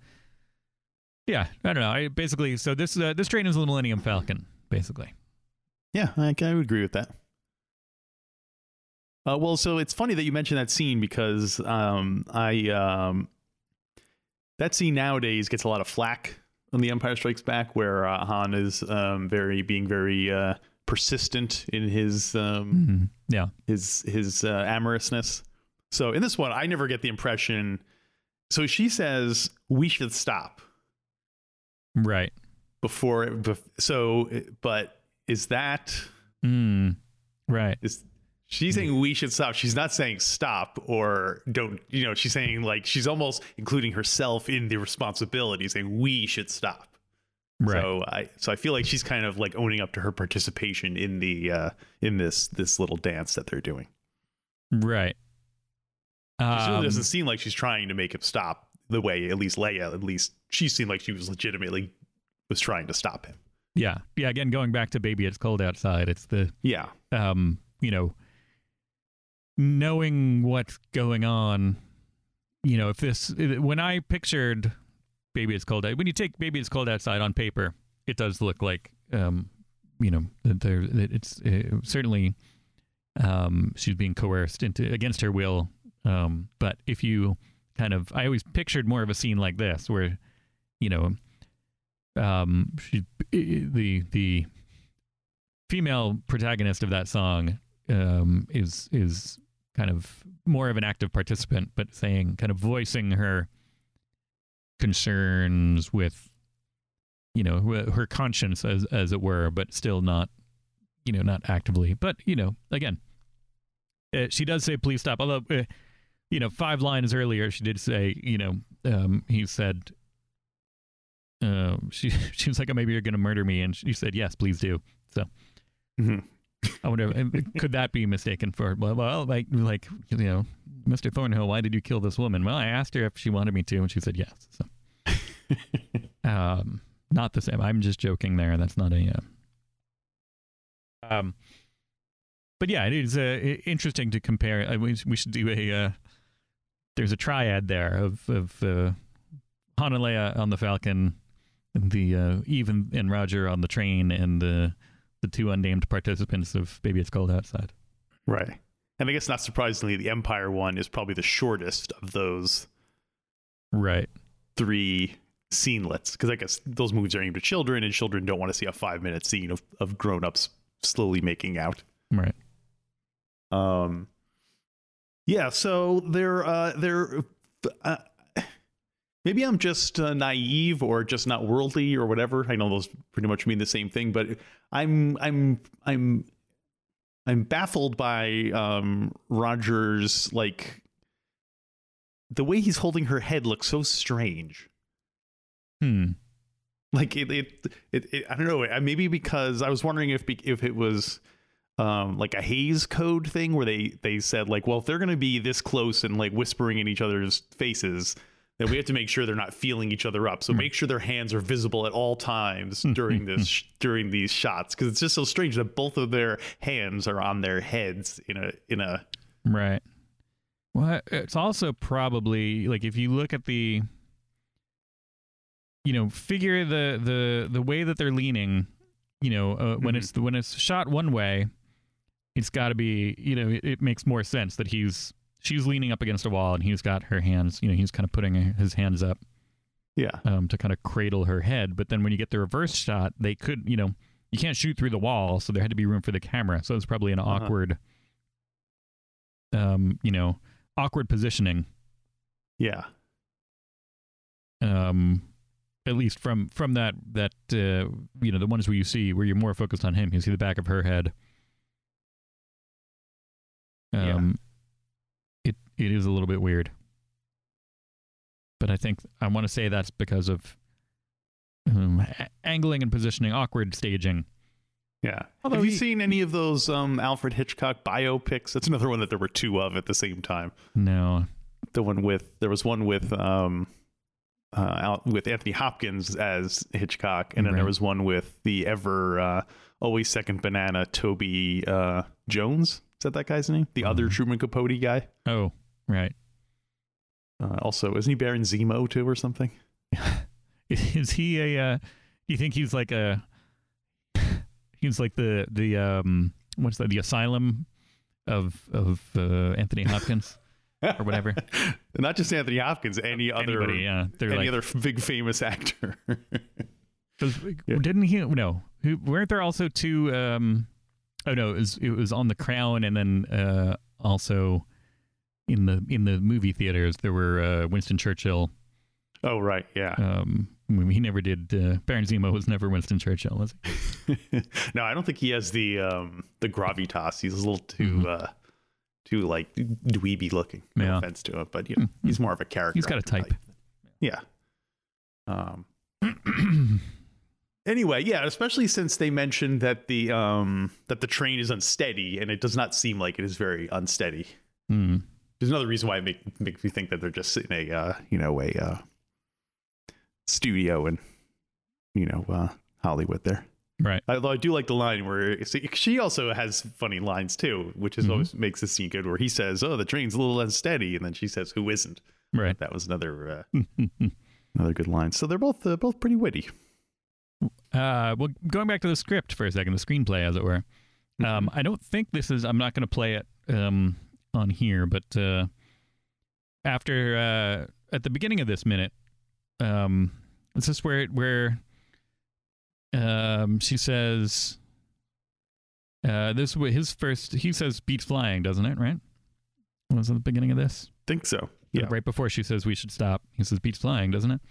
yeah, 1.28 1.48
I 1.64 1.74
don't 1.74 1.82
know. 1.82 1.90
I 1.90 2.08
basically 2.08 2.56
so 2.58 2.76
this 2.76 2.98
uh, 2.98 3.14
this 3.14 3.28
train 3.28 3.48
is 3.48 3.56
the 3.56 3.66
Millennium 3.66 4.00
Falcon, 4.00 4.46
basically. 4.70 5.14
Yeah, 5.94 6.10
I, 6.18 6.36
I 6.42 6.54
would 6.54 6.66
agree 6.66 6.82
with 6.84 6.92
that. 6.94 7.10
Uh, 9.27 9.38
well, 9.38 9.57
so 9.57 9.77
it's 9.77 9.94
funny 9.94 10.13
that 10.13 10.24
you 10.24 10.31
mentioned 10.31 10.60
that 10.60 10.69
scene 10.71 11.00
because 11.00 11.60
um, 11.62 12.25
I 12.31 12.69
um, 12.69 13.27
that 14.57 14.74
scene 14.74 14.95
nowadays 14.95 15.50
gets 15.50 15.63
a 15.63 15.68
lot 15.69 15.81
of 15.81 15.88
flack 15.88 16.39
on 16.74 16.81
The 16.81 16.89
Empire 16.92 17.16
Strikes 17.16 17.42
Back, 17.42 17.75
where 17.75 18.06
uh, 18.07 18.25
Han 18.25 18.54
is 18.54 18.83
um, 18.89 19.27
very 19.30 19.62
being 19.62 19.88
very 19.88 20.31
uh, 20.31 20.56
persistent 20.86 21.66
in 21.74 21.88
his 21.89 22.33
um, 22.36 22.74
Mm-hmm. 22.74 23.04
Yeah. 23.27 23.48
his 23.68 24.04
his 24.07 24.44
uh, 24.44 24.66
amorousness. 24.68 25.44
So 25.92 26.12
in 26.13 26.21
this 26.21 26.38
one, 26.38 26.51
I 26.51 26.66
never 26.66 26.88
get 26.88 27.01
the 27.01 27.10
impression. 27.10 27.81
So 28.50 28.66
she 28.68 28.89
says 28.89 29.50
we 29.69 29.89
should 29.89 30.12
stop 30.13 30.62
Right. 31.95 32.31
before. 32.81 33.27
Bef- 33.27 33.60
so, 33.80 34.30
but 34.62 35.01
is 35.27 35.48
that 35.48 35.94
Mm. 36.44 36.95
Right. 37.48 37.77
is 37.81 38.04
she's 38.50 38.75
saying 38.75 39.00
we 39.00 39.13
should 39.13 39.31
stop? 39.31 39.56
She's 39.56 39.75
not 39.75 39.94
saying 39.94 40.19
stop 40.19 40.78
or 40.86 41.42
don't. 41.51 41.80
You 41.90 42.04
know, 42.06 42.13
she's 42.13 42.34
saying 42.34 42.62
like 42.62 42.86
she's 42.86 43.07
almost 43.07 43.42
including 43.57 43.94
herself 43.94 44.50
in 44.50 44.68
the 44.68 44.78
responsibility, 44.78 45.68
saying 45.69 46.00
we 46.00 46.28
should 46.28 46.50
stop. 46.50 46.88
Right. 47.62 47.81
So 47.81 48.04
I 48.07 48.30
so 48.38 48.51
I 48.51 48.56
feel 48.56 48.74
like 48.74 48.86
she's 48.86 49.04
kind 49.04 49.25
of 49.25 49.38
like 49.38 49.56
owning 49.56 49.81
up 49.81 49.92
to 49.94 50.01
her 50.01 50.12
participation 50.12 50.96
in 50.98 51.19
the 51.19 51.51
uh 51.51 51.69
in 52.01 52.18
this 52.18 52.48
this 52.48 52.80
little 52.80 52.98
dance 52.98 53.36
that 53.36 53.48
they're 53.48 53.62
doing. 53.62 53.88
right. 54.72 55.16
She 56.40 56.45
really 56.45 56.78
Um, 56.78 56.84
doesn't 56.84 57.04
seem 57.04 57.25
like 57.25 57.40
she's 57.42 57.54
trying 57.54 57.90
to 57.90 57.94
make 57.94 58.16
him 58.16 58.22
stop 58.22 58.69
the 58.90 59.02
way 59.02 59.30
at 59.30 59.38
least 59.38 59.57
Leia, 59.57 59.94
at 59.94 60.04
least 60.04 60.34
she 60.50 60.69
seemed 60.69 60.90
like 60.90 61.02
she 61.02 61.12
was 61.12 61.28
legitimately 61.30 61.92
was 62.50 62.60
trying 62.62 62.88
to 62.88 62.94
stop 62.94 63.25
him. 63.25 63.36
yeah. 63.75 63.98
Yeah. 64.16 64.30
Again, 64.30 64.50
going 64.50 64.72
back 64.72 64.90
to 64.92 65.00
baby, 65.02 65.25
it's 65.25 65.38
cold 65.38 65.62
outside. 65.62 66.07
It's 66.10 66.25
the 66.28 66.52
Yeah. 66.63 66.88
um, 67.12 67.60
you 67.81 67.92
know, 67.92 68.13
knowing 69.60 70.42
what's 70.42 70.78
going 70.94 71.26
on, 71.26 71.76
you 72.64 72.78
know, 72.78 72.88
if 72.88 72.98
this, 72.98 73.30
when 73.38 73.78
I 73.78 74.00
pictured 74.00 74.72
Baby 75.36 75.54
It's 75.54 75.66
Cold, 75.66 75.84
when 75.84 76.08
you 76.08 76.14
take 76.14 76.38
Baby 76.38 76.62
It's 76.62 76.70
Cold 76.70 76.88
Outside 76.88 77.20
on 77.20 77.34
paper, 77.34 77.74
it 78.08 78.16
does 78.16 78.42
look 78.42 78.62
like, 78.62 78.90
um, 79.12 79.50
you 80.00 80.12
know, 80.12 80.24
that 80.46 80.62
there, 80.62 80.88
it's 80.90 81.42
uh, 81.42 81.78
certainly, 81.84 82.36
um, 83.22 83.74
she's 83.76 83.96
being 83.96 84.16
coerced 84.16 84.64
into 84.64 84.90
against 84.94 85.20
her 85.20 85.32
will. 85.32 85.68
Um, 86.06 86.48
but 86.60 86.78
if 86.88 87.04
you 87.04 87.36
kind 87.78 87.94
of, 87.94 88.14
I 88.16 88.26
always 88.26 88.44
pictured 88.44 88.88
more 88.88 89.02
of 89.04 89.10
a 89.10 89.14
scene 89.14 89.38
like 89.38 89.58
this 89.58 89.90
where, 89.90 90.18
you 90.80 90.90
know, 90.90 91.16
um, 92.16 92.72
she, 92.80 93.04
the, 93.32 94.06
the, 94.10 94.46
female 95.70 96.18
protagonist 96.26 96.82
of 96.82 96.90
that 96.90 97.08
song 97.08 97.60
um, 97.90 98.48
is 98.50 98.90
is 98.92 99.38
kind 99.80 99.90
of 99.90 100.26
more 100.46 100.70
of 100.70 100.76
an 100.76 100.84
active 100.84 101.14
participant, 101.14 101.70
but 101.74 101.96
saying 101.96 102.36
kind 102.36 102.52
of 102.52 102.58
voicing 102.58 103.12
her 103.12 103.48
concerns 104.78 105.94
with 105.94 106.30
you 107.34 107.44
know 107.44 107.60
her 107.94 108.06
conscience 108.06 108.66
as 108.66 108.84
as 108.92 109.14
it 109.14 109.22
were, 109.22 109.50
but 109.50 109.74
still 109.74 110.02
not 110.02 110.28
you 111.06 111.14
know 111.14 111.22
not 111.22 111.50
actively. 111.50 111.94
But 111.94 112.18
you 112.26 112.36
know 112.36 112.58
again, 112.72 112.98
uh, 114.14 114.28
she 114.30 114.44
does 114.44 114.66
say 114.66 114.76
please 114.76 115.00
stop. 115.00 115.22
Although 115.22 115.44
uh, 115.50 115.64
you 116.30 116.42
know 116.42 116.50
five 116.50 116.81
lines 116.81 117.14
earlier 117.14 117.50
she 117.50 117.64
did 117.64 117.80
say 117.80 118.14
you 118.22 118.38
know 118.38 118.56
um, 118.84 119.24
he 119.30 119.46
said. 119.46 119.92
Uh, 121.42 121.78
she 121.90 122.10
she 122.34 122.50
was 122.50 122.60
like, 122.60 122.70
oh, 122.70 122.74
maybe 122.74 122.92
you're 122.92 123.02
going 123.02 123.14
to 123.14 123.18
murder 123.18 123.46
me, 123.46 123.62
and 123.62 123.74
she 123.74 123.94
said, 123.94 124.14
yes, 124.14 124.36
please 124.36 124.60
do. 124.60 124.81
Mhm. 125.98 126.24
I 126.84 126.88
wonder, 126.88 127.12
could 127.58 127.72
that 127.72 127.92
be 127.92 128.06
mistaken 128.06 128.52
for 128.52 128.76
well, 128.76 128.96
well, 128.96 129.26
like, 129.26 129.48
like 129.52 129.88
you 130.10 130.18
know, 130.18 130.46
Mr. 130.88 131.14
Thornhill, 131.14 131.48
why 131.48 131.62
did 131.62 131.74
you 131.74 131.82
kill 131.82 132.00
this 132.00 132.18
woman? 132.18 132.44
Well, 132.44 132.56
I 132.56 132.66
asked 132.66 132.96
her 132.96 133.06
if 133.06 133.18
she 133.18 133.30
wanted 133.30 133.54
me 133.54 133.64
to, 133.64 133.78
and 133.78 133.92
she 133.92 134.00
said 134.00 134.18
yes. 134.18 134.34
So, 134.50 134.66
um, 136.30 136.82
not 137.12 137.34
the 137.34 137.42
same. 137.42 137.62
I'm 137.62 137.82
just 137.82 138.00
joking 138.00 138.38
there. 138.38 138.58
That's 138.58 138.78
not 138.78 138.94
a. 138.94 139.14
Uh, 141.04 141.14
um, 141.14 141.34
but 142.60 142.70
yeah, 142.70 142.86
it 142.86 142.94
is 142.94 143.18
uh, 143.18 143.40
interesting 143.66 144.12
to 144.12 144.20
compare. 144.20 144.68
I, 144.70 144.78
we, 144.78 144.96
we 145.06 145.16
should 145.16 145.32
do 145.32 145.50
a. 145.50 145.86
Uh, 145.86 145.90
there's 146.96 147.12
a 147.12 147.18
triad 147.18 147.68
there 147.68 147.96
of 147.96 148.30
of 148.30 148.62
uh, 148.64 148.92
Han 149.78 149.94
and 149.94 150.04
Leia 150.04 150.38
on 150.38 150.50
the 150.50 150.58
Falcon, 150.58 151.16
and 151.74 151.92
the 151.92 152.16
uh, 152.16 152.36
Eve 152.46 152.70
and, 152.70 152.94
and 152.94 153.10
Roger 153.10 153.48
on 153.48 153.62
the 153.62 153.68
train, 153.68 154.12
and 154.12 154.42
the 154.42 154.74
the 155.21 155.27
two 155.27 155.51
unnamed 155.51 155.89
participants 155.89 156.56
of 156.56 156.80
Baby 156.81 157.00
It's 157.00 157.10
Cold 157.10 157.31
Outside. 157.31 157.71
Right. 158.27 158.60
And 159.00 159.10
I 159.10 159.13
guess 159.13 159.30
not 159.30 159.42
surprisingly, 159.42 159.95
the 159.95 160.10
Empire 160.10 160.51
one 160.51 160.77
is 160.77 160.88
probably 160.88 161.13
the 161.13 161.21
shortest 161.21 161.92
of 162.01 162.12
those 162.12 162.68
Right. 163.71 164.10
three 164.57 165.16
scenelets 165.51 166.12
because 166.13 166.30
I 166.30 166.36
guess 166.36 166.60
those 166.66 166.94
movies 166.94 167.16
are 167.16 167.21
aimed 167.24 167.38
at 167.38 167.44
children, 167.44 167.83
and 167.83 167.94
children 167.94 168.25
don't 168.25 168.39
want 168.39 168.50
to 168.51 168.54
see 168.54 168.66
a 168.66 168.71
five 168.71 169.01
minute 169.01 169.25
scene 169.25 169.51
of, 169.51 169.62
of 169.80 169.98
grown 169.98 170.24
ups 170.24 170.50
slowly 170.83 171.21
making 171.21 171.57
out. 171.57 171.83
Right. 172.12 172.36
Um, 173.51 174.07
yeah, 175.25 175.50
so 175.50 176.01
they're 176.01 176.45
uh, 176.45 176.74
they're 176.75 177.24
uh, 177.83 177.98
maybe 179.25 179.44
I'm 179.44 179.57
just 179.57 180.00
uh, 180.00 180.13
naive 180.13 180.83
or 180.83 181.04
just 181.04 181.27
not 181.27 181.45
worldly 181.45 181.95
or 181.95 182.06
whatever. 182.06 182.45
I 182.50 182.56
know 182.56 182.69
those 182.69 182.89
pretty 183.12 183.27
much 183.27 183.45
mean 183.48 183.57
the 183.57 183.66
same 183.66 183.89
thing, 183.89 184.12
but 184.12 184.27
I'm 184.71 185.18
I'm 185.19 185.60
I'm 185.86 186.25
I'm 187.26 187.44
baffled 187.44 187.97
by 187.97 188.52
um, 188.54 189.14
Rogers 189.30 190.31
like 190.33 190.81
the 192.31 192.44
way 192.44 192.59
he's 192.59 192.78
holding 192.78 193.06
her 193.06 193.19
head 193.19 193.45
looks 193.45 193.68
so 193.68 193.83
strange. 193.83 194.69
Hmm. 195.81 196.11
Like 196.92 197.16
it, 197.16 197.31
it, 197.31 197.68
it, 197.92 198.14
it 198.14 198.26
I 198.30 198.35
don't 198.35 198.47
know. 198.47 198.80
Maybe 198.81 199.07
because 199.07 199.61
I 199.61 199.69
was 199.69 199.83
wondering 199.83 200.09
if 200.09 200.23
if 200.28 200.64
it 200.64 200.76
was 200.76 201.19
um 201.78 202.18
like 202.18 202.33
a 202.33 202.42
Hays 202.42 202.85
Code 202.85 203.30
thing 203.30 203.54
where 203.54 203.66
they 203.66 203.99
they 204.02 204.19
said 204.19 204.49
like, 204.49 204.66
well, 204.66 204.80
if 204.80 204.85
they're 204.85 204.97
gonna 204.97 205.16
be 205.18 205.40
this 205.40 205.61
close 205.61 206.04
and 206.04 206.18
like 206.18 206.31
whispering 206.31 206.80
in 206.80 206.88
each 206.88 207.02
other's 207.02 207.44
faces, 207.57 208.16
then 208.59 208.69
we 208.69 208.75
have 208.78 208.85
to 208.85 208.94
make 208.94 209.09
sure 209.09 209.25
they're 209.25 209.35
not 209.35 209.54
feeling 209.54 209.92
each 209.92 210.06
other 210.06 210.28
up. 210.28 210.44
So 210.44 210.54
make 210.54 210.73
sure 210.73 210.87
their 210.87 210.99
hands 210.99 211.33
are 211.33 211.39
visible 211.39 211.87
at 211.87 211.92
all 211.94 212.16
times 212.16 212.83
during 212.94 213.25
this 213.25 213.63
during 213.80 214.11
these 214.11 214.31
shots 214.31 214.75
because 214.75 214.89
it's 214.89 214.99
just 214.99 215.16
so 215.16 215.23
strange 215.23 215.56
that 215.56 215.75
both 215.75 215.97
of 215.97 216.11
their 216.11 216.37
hands 216.59 217.07
are 217.07 217.19
on 217.21 217.42
their 217.42 217.61
heads 217.61 218.19
in 218.28 218.37
a 218.37 218.51
in 218.68 218.80
a 218.81 219.06
Right. 219.45 219.81
Well, 220.75 221.01
it's 221.11 221.35
also 221.35 221.73
probably 221.73 222.68
like 222.68 222.83
if 222.83 222.95
you 222.95 223.09
look 223.11 223.33
at 223.33 223.45
the, 223.45 223.81
you 225.85 225.94
know, 225.94 226.09
figure 226.09 226.66
the 226.66 226.99
the 227.04 227.47
the 227.49 227.61
way 227.61 227.83
that 227.83 227.97
they're 227.97 228.11
leaning, 228.11 228.68
you 229.21 229.30
know, 229.30 229.54
uh, 229.54 229.75
when 229.78 229.95
Mhm. 229.95 229.97
it's 229.97 230.18
when 230.18 230.35
it's 230.35 230.56
shot 230.57 230.87
one 230.87 231.11
way, 231.11 231.47
it's 232.35 232.49
got 232.49 232.69
to 232.69 232.75
be, 232.75 233.16
you 233.18 233.35
know, 233.35 233.49
it, 233.49 233.63
it 233.63 233.81
makes 233.81 234.06
more 234.06 234.23
sense 234.23 234.57
that 234.57 234.68
he's 234.68 235.13
she's 235.40 235.66
leaning 235.66 235.92
up 235.92 236.02
against 236.02 236.26
a 236.26 236.30
wall 236.30 236.54
and 236.54 236.64
he's 236.64 236.81
got 236.81 237.04
her 237.04 237.22
hands, 237.22 237.60
you 237.62 237.69
know, 237.69 237.76
he's 237.76 237.92
kind 237.92 238.04
of 238.06 238.12
putting 238.12 238.36
his 238.36 238.74
hands 238.76 239.02
up 239.04 239.18
yeah 239.96 240.12
um, 240.24 240.48
to 240.48 240.58
kind 240.58 240.72
of 240.72 240.81
cradle 240.84 241.26
her 241.26 241.42
head. 241.42 241.76
But 241.76 241.90
then 241.90 242.04
when 242.04 242.12
you 242.12 242.18
get 242.18 242.30
the 242.30 242.40
reverse 242.40 242.76
shot, 242.76 243.14
they 243.19 243.36
could, 243.36 243.64
you 243.68 243.76
know, 243.78 243.96
you 244.31 244.38
can't 244.40 244.56
shoot 244.56 244.78
through 244.78 244.92
the 244.92 245.00
wall, 245.00 245.40
so 245.40 245.52
there 245.52 245.62
had 245.62 245.72
to 245.72 245.76
be 245.76 245.86
room 245.86 246.02
for 246.02 246.12
the 246.12 246.19
camera. 246.19 246.64
So 246.64 246.76
it's 246.76 246.86
probably 246.86 247.12
an 247.12 247.19
Uh-huh. 247.19 247.31
awkward, 247.31 247.78
um, 249.54 250.00
you 250.04 250.12
know, 250.12 250.40
awkward 250.78 251.10
positioning. 251.10 251.66
yeah 252.60 252.84
Um, 254.62 255.24
at 255.86 255.96
least 255.96 256.19
from 256.19 256.50
from 256.50 256.74
that 256.74 256.94
that 257.14 257.34
uh, 257.52 257.90
you 258.22 258.31
know 258.31 258.38
the 258.38 258.46
ones 258.46 258.68
where 258.68 258.76
you 258.76 258.84
see 258.84 259.12
where 259.14 259.26
you're 259.26 259.36
more 259.36 259.54
focused 259.54 259.84
on 259.86 259.96
him, 259.96 260.10
you 260.14 260.22
see 260.22 260.31
the 260.31 260.38
back 260.38 260.58
of 260.58 260.68
her 260.68 260.84
head. 260.84 261.14
Yeah. 263.94 264.14
Um, 264.16 264.31
it 264.34 264.49
it 265.80 265.92
is 265.92 266.06
a 266.06 266.12
little 266.12 266.28
bit 266.28 266.42
weird, 266.42 266.71
but 268.59 268.69
I 268.69 268.78
think 268.78 269.00
I 269.21 269.28
want 269.28 269.45
to 269.45 269.50
say 269.54 269.69
that's 269.69 269.90
because 269.90 270.30
of 270.30 270.56
um, 271.69 272.00
a- 272.19 272.28
angling 272.44 272.83
and 272.83 272.92
positioning, 272.92 273.31
awkward 273.31 273.76
staging. 273.76 274.26
Yeah. 275.02 275.24
Although 275.44 275.57
Have 275.57 275.66
you 275.66 275.71
he- 275.71 275.78
seen 275.78 276.02
any 276.02 276.21
of 276.21 276.31
those 276.31 276.68
um, 276.68 277.00
Alfred 277.00 277.33
Hitchcock 277.33 277.83
biopics? 277.86 278.52
That's 278.54 278.68
another 278.68 278.90
one 278.90 279.00
that 279.00 279.09
there 279.09 279.19
were 279.19 279.30
two 279.30 279.62
of 279.62 279.78
at 279.78 279.86
the 279.86 279.94
same 279.94 280.21
time. 280.21 280.52
No, 280.76 281.26
The 281.74 281.83
one 281.83 282.02
with 282.02 282.38
there 282.40 282.50
was 282.50 282.66
one 282.66 282.86
with 282.86 283.14
um, 283.14 283.68
uh, 284.57 284.78
out 284.81 285.06
with 285.07 285.28
Anthony 285.28 285.52
Hopkins 285.52 286.16
as 286.16 286.66
Hitchcock, 286.74 287.33
and 287.38 287.45
then 287.45 287.56
there 287.56 287.66
was 287.66 287.80
one 287.80 288.04
with 288.04 288.40
the 288.44 288.66
ever 288.68 289.19
uh, 289.19 289.42
always 289.80 290.09
second 290.09 290.42
banana 290.42 290.86
Toby 290.88 291.64
uh, 291.66 292.02
Jones. 292.28 292.69
Is 293.00 293.04
that 293.04 293.14
that 293.14 293.28
guy's 293.28 293.50
name? 293.50 293.68
The 293.76 293.86
other 293.86 294.07
Mhm. 294.07 294.12
Truman 294.12 294.40
Capote 294.40 294.81
guy. 294.81 295.07
Oh, 295.26 295.54
right. 295.96 296.14
Uh, 297.42 297.58
also, 297.62 297.96
isn't 297.96 298.10
he 298.10 298.16
Baron 298.16 298.42
Zemo 298.42 298.90
too, 298.90 299.08
or 299.08 299.16
something? 299.16 299.52
Is 300.69 301.12
he 301.12 301.40
a? 301.40 301.74
Uh, 301.74 301.78
do 301.78 301.84
you 302.28 302.38
think 302.38 302.54
he's 302.54 302.74
like 302.74 302.92
a? 302.92 303.24
He's 304.81 304.98
like 304.98 305.16
the 305.16 305.46
the 305.52 305.76
um 305.76 306.34
what's 306.56 306.78
that? 306.78 306.90
The 306.90 307.00
asylum 307.00 307.66
of 308.28 308.56
of 308.72 309.02
uh, 309.18 309.54
Anthony 309.54 309.84
Hopkins 309.84 310.38
or 310.81 311.04
whatever. 311.04 311.36
Not 312.00 312.16
just 312.16 312.31
Anthony 312.31 312.60
Hopkins, 312.60 312.98
any 313.00 313.31
other 313.31 313.62
Anybody, 313.64 313.80
yeah. 313.80 314.08
Any 314.22 314.36
like, 314.36 314.48
other 314.48 314.64
big 314.81 315.02
famous 315.02 315.42
actor. 315.42 315.96
Yeah. 316.08 317.78
didn't 317.81 318.04
he? 318.04 318.19
No, 318.19 318.62
who, 318.84 318.98
weren't 318.98 319.30
there 319.30 319.42
also 319.42 319.68
two? 319.68 320.16
Um, 320.16 320.68
oh 321.28 321.34
no, 321.34 321.52
it 321.52 321.56
was 321.56 321.78
it 321.81 321.90
was 321.90 322.14
on 322.14 322.30
the 322.30 322.36
Crown, 322.36 322.84
and 322.84 322.96
then 322.96 323.26
uh, 323.26 323.76
also 324.00 324.66
in 325.50 325.66
the 325.66 325.84
in 325.90 326.06
the 326.06 326.20
movie 326.20 326.52
theaters 326.54 326.96
there 327.02 327.14
were 327.14 327.42
uh, 327.42 327.68
Winston 327.68 327.98
Churchill. 327.98 328.50
oh 329.24 329.40
right, 329.40 329.66
yeah. 329.76 329.96
Um, 329.98 330.48
he 330.68 331.00
never 331.00 331.20
did. 331.20 331.52
Uh, 331.54 331.78
Baron 331.88 332.06
Zemo 332.06 332.32
was 332.32 332.48
never 332.48 332.70
Winston 332.70 333.00
Churchill, 333.00 333.36
was 333.38 333.56
he? 334.08 334.42
no, 334.76 334.84
I 334.84 334.94
don't 334.94 335.04
think 335.06 335.18
he 335.18 335.32
has 335.32 335.52
the 335.52 335.80
um 335.80 336.24
the 336.42 336.48
gravitas. 336.50 337.20
He's 337.20 337.34
a 337.34 337.38
little 337.38 337.58
too 337.58 338.00
Mhm. 338.00 338.06
uh 338.24 338.28
too 339.06 339.22
like 339.22 339.54
dweeby 339.56 340.32
looking. 340.32 340.62
No 340.76 340.86
Yeah. 340.86 340.98
offense 341.00 341.24
to 341.24 341.40
him, 341.40 341.48
but 341.52 341.70
you 341.70 341.76
know, 341.78 341.86
Mhm. 341.86 341.90
he's 342.04 342.20
more 342.20 342.32
of 342.34 342.40
a 342.42 342.46
character. 342.46 342.78
He's 342.78 342.86
got 342.86 343.00
a 343.00 343.02
type. 343.02 343.34
Yeah. 344.00 344.20
Um 345.28 345.66
anyway, 347.66 348.04
yeah, 348.04 348.26
especially 348.26 348.68
since 348.68 348.98
they 348.98 349.10
mentioned 349.10 349.62
that 349.62 349.88
the 349.88 350.12
um 350.12 350.72
that 350.88 351.02
the 351.02 351.08
train 351.08 351.40
is 351.40 351.50
unsteady 351.50 352.20
and 352.20 352.30
it 352.32 352.42
does 352.42 352.56
not 352.56 352.76
seem 352.76 353.00
like 353.00 353.20
it 353.20 353.26
is 353.26 353.38
very 353.38 353.68
unsteady. 353.72 354.28
Hmm. 354.70 354.98
There's 355.40 355.50
another 355.52 355.68
reason 355.68 355.88
why 355.88 355.98
it 356.00 356.04
make, 356.04 356.40
makes 356.42 356.64
me 356.64 356.69
think 356.69 356.90
that 356.90 357.00
they're 357.02 357.10
just 357.10 357.36
in 357.38 357.52
a 357.52 357.72
uh, 357.72 357.94
you 358.10 358.18
know, 358.18 358.42
a 358.42 358.50
uh 358.52 358.78
studio 360.28 360.86
in 360.88 361.00
you 361.96 362.06
know, 362.06 362.26
uh 362.30 362.48
Hollywood 362.84 363.24
there. 363.24 363.46
Right. 363.81 364.04
Although 364.10 364.30
I 364.31 364.38
do 364.38 364.52
like 364.52 364.68
the 364.68 364.74
line 364.76 365.06
where 365.06 365.44
see, 365.46 365.68
she 365.74 366.00
also 366.00 366.34
has 366.34 366.62
funny 366.78 367.00
lines 367.00 367.36
too, 367.38 367.72
which 367.76 367.98
is 367.98 368.06
Mhm. 368.08 368.12
always 368.12 368.34
makes 368.34 368.60
the 368.62 368.68
scene 368.68 368.90
good. 368.90 369.06
Where 369.06 369.18
he 369.18 369.30
says, 369.30 369.64
"Oh, 369.64 369.78
the 369.78 369.86
train's 369.86 370.14
a 370.14 370.18
little 370.18 370.40
unsteady," 370.42 370.96
and 370.96 371.04
then 371.06 371.14
she 371.14 371.28
says, 371.28 371.52
"Who 371.52 371.69
isn't?" 371.69 372.02
Right. 372.34 372.58
That 372.60 372.74
was 372.74 372.86
another 372.88 373.46
uh, 373.54 373.60
another 374.56 374.74
good 374.74 374.88
line. 374.88 375.14
So 375.14 375.26
they're 375.28 375.38
both 375.38 375.66
uh, 375.66 375.78
both 375.78 376.00
pretty 376.02 376.18
witty. 376.18 376.50
Uh, 377.74 378.16
well, 378.18 378.28
going 378.48 378.68
back 378.68 378.81
to 378.81 378.90
the 378.90 378.96
script 378.98 379.34
for 379.34 379.46
a 379.46 379.52
second, 379.52 379.72
the 379.74 379.80
screenplay, 379.80 380.28
as 380.28 380.36
it 380.36 380.44
were. 380.44 380.64
Um, 381.24 381.50
I 381.54 381.62
don't 381.62 381.81
think 381.84 382.10
this 382.12 382.30
is. 382.31 382.44
I'm 382.44 382.58
not 382.58 382.74
going 382.74 382.81
to 382.81 382.88
play 382.88 383.16
it 383.16 383.28
um, 383.48 383.96
on 384.33 384.50
here, 384.50 384.86
but 384.86 385.16
uh, 385.18 385.45
after 386.66 387.18
uh, 387.18 387.95
at 387.95 388.04
the 388.04 388.09
beginning 388.09 388.40
of 388.40 388.48
this 388.48 388.66
minute, 388.66 388.94
um, 389.59 390.12
is 390.56 390.66
this 390.66 390.78
is 390.78 390.83
where 390.83 391.06
where 391.07 391.59
um, 392.94 393.59
she 393.59 393.78
says 393.78 394.57
uh, 396.07 396.33
this 396.33 396.56
was 396.56 396.74
his 396.74 396.94
first. 396.94 397.33
He 397.33 397.52
says 397.52 397.80
beats 397.80 398.06
flying, 398.06 398.44
doesn't 398.44 398.66
it? 398.66 398.80
Right? 398.80 398.98
Was 399.92 400.09
it 400.09 400.14
the 400.14 400.19
beginning 400.19 400.52
of 400.52 400.57
this? 400.57 400.92
Think 401.07 401.26
so. 401.26 401.50
Yeah. 401.71 401.86
right 401.90 402.04
before 402.04 402.30
she 402.30 402.42
says 402.42 402.66
we 402.66 402.74
should 402.74 402.92
stop. 402.92 403.21
He 403.33 403.44
says 403.44 403.59
beats 403.59 403.78
flying, 403.78 404.09
doesn't 404.09 404.31
it? 404.31 404.42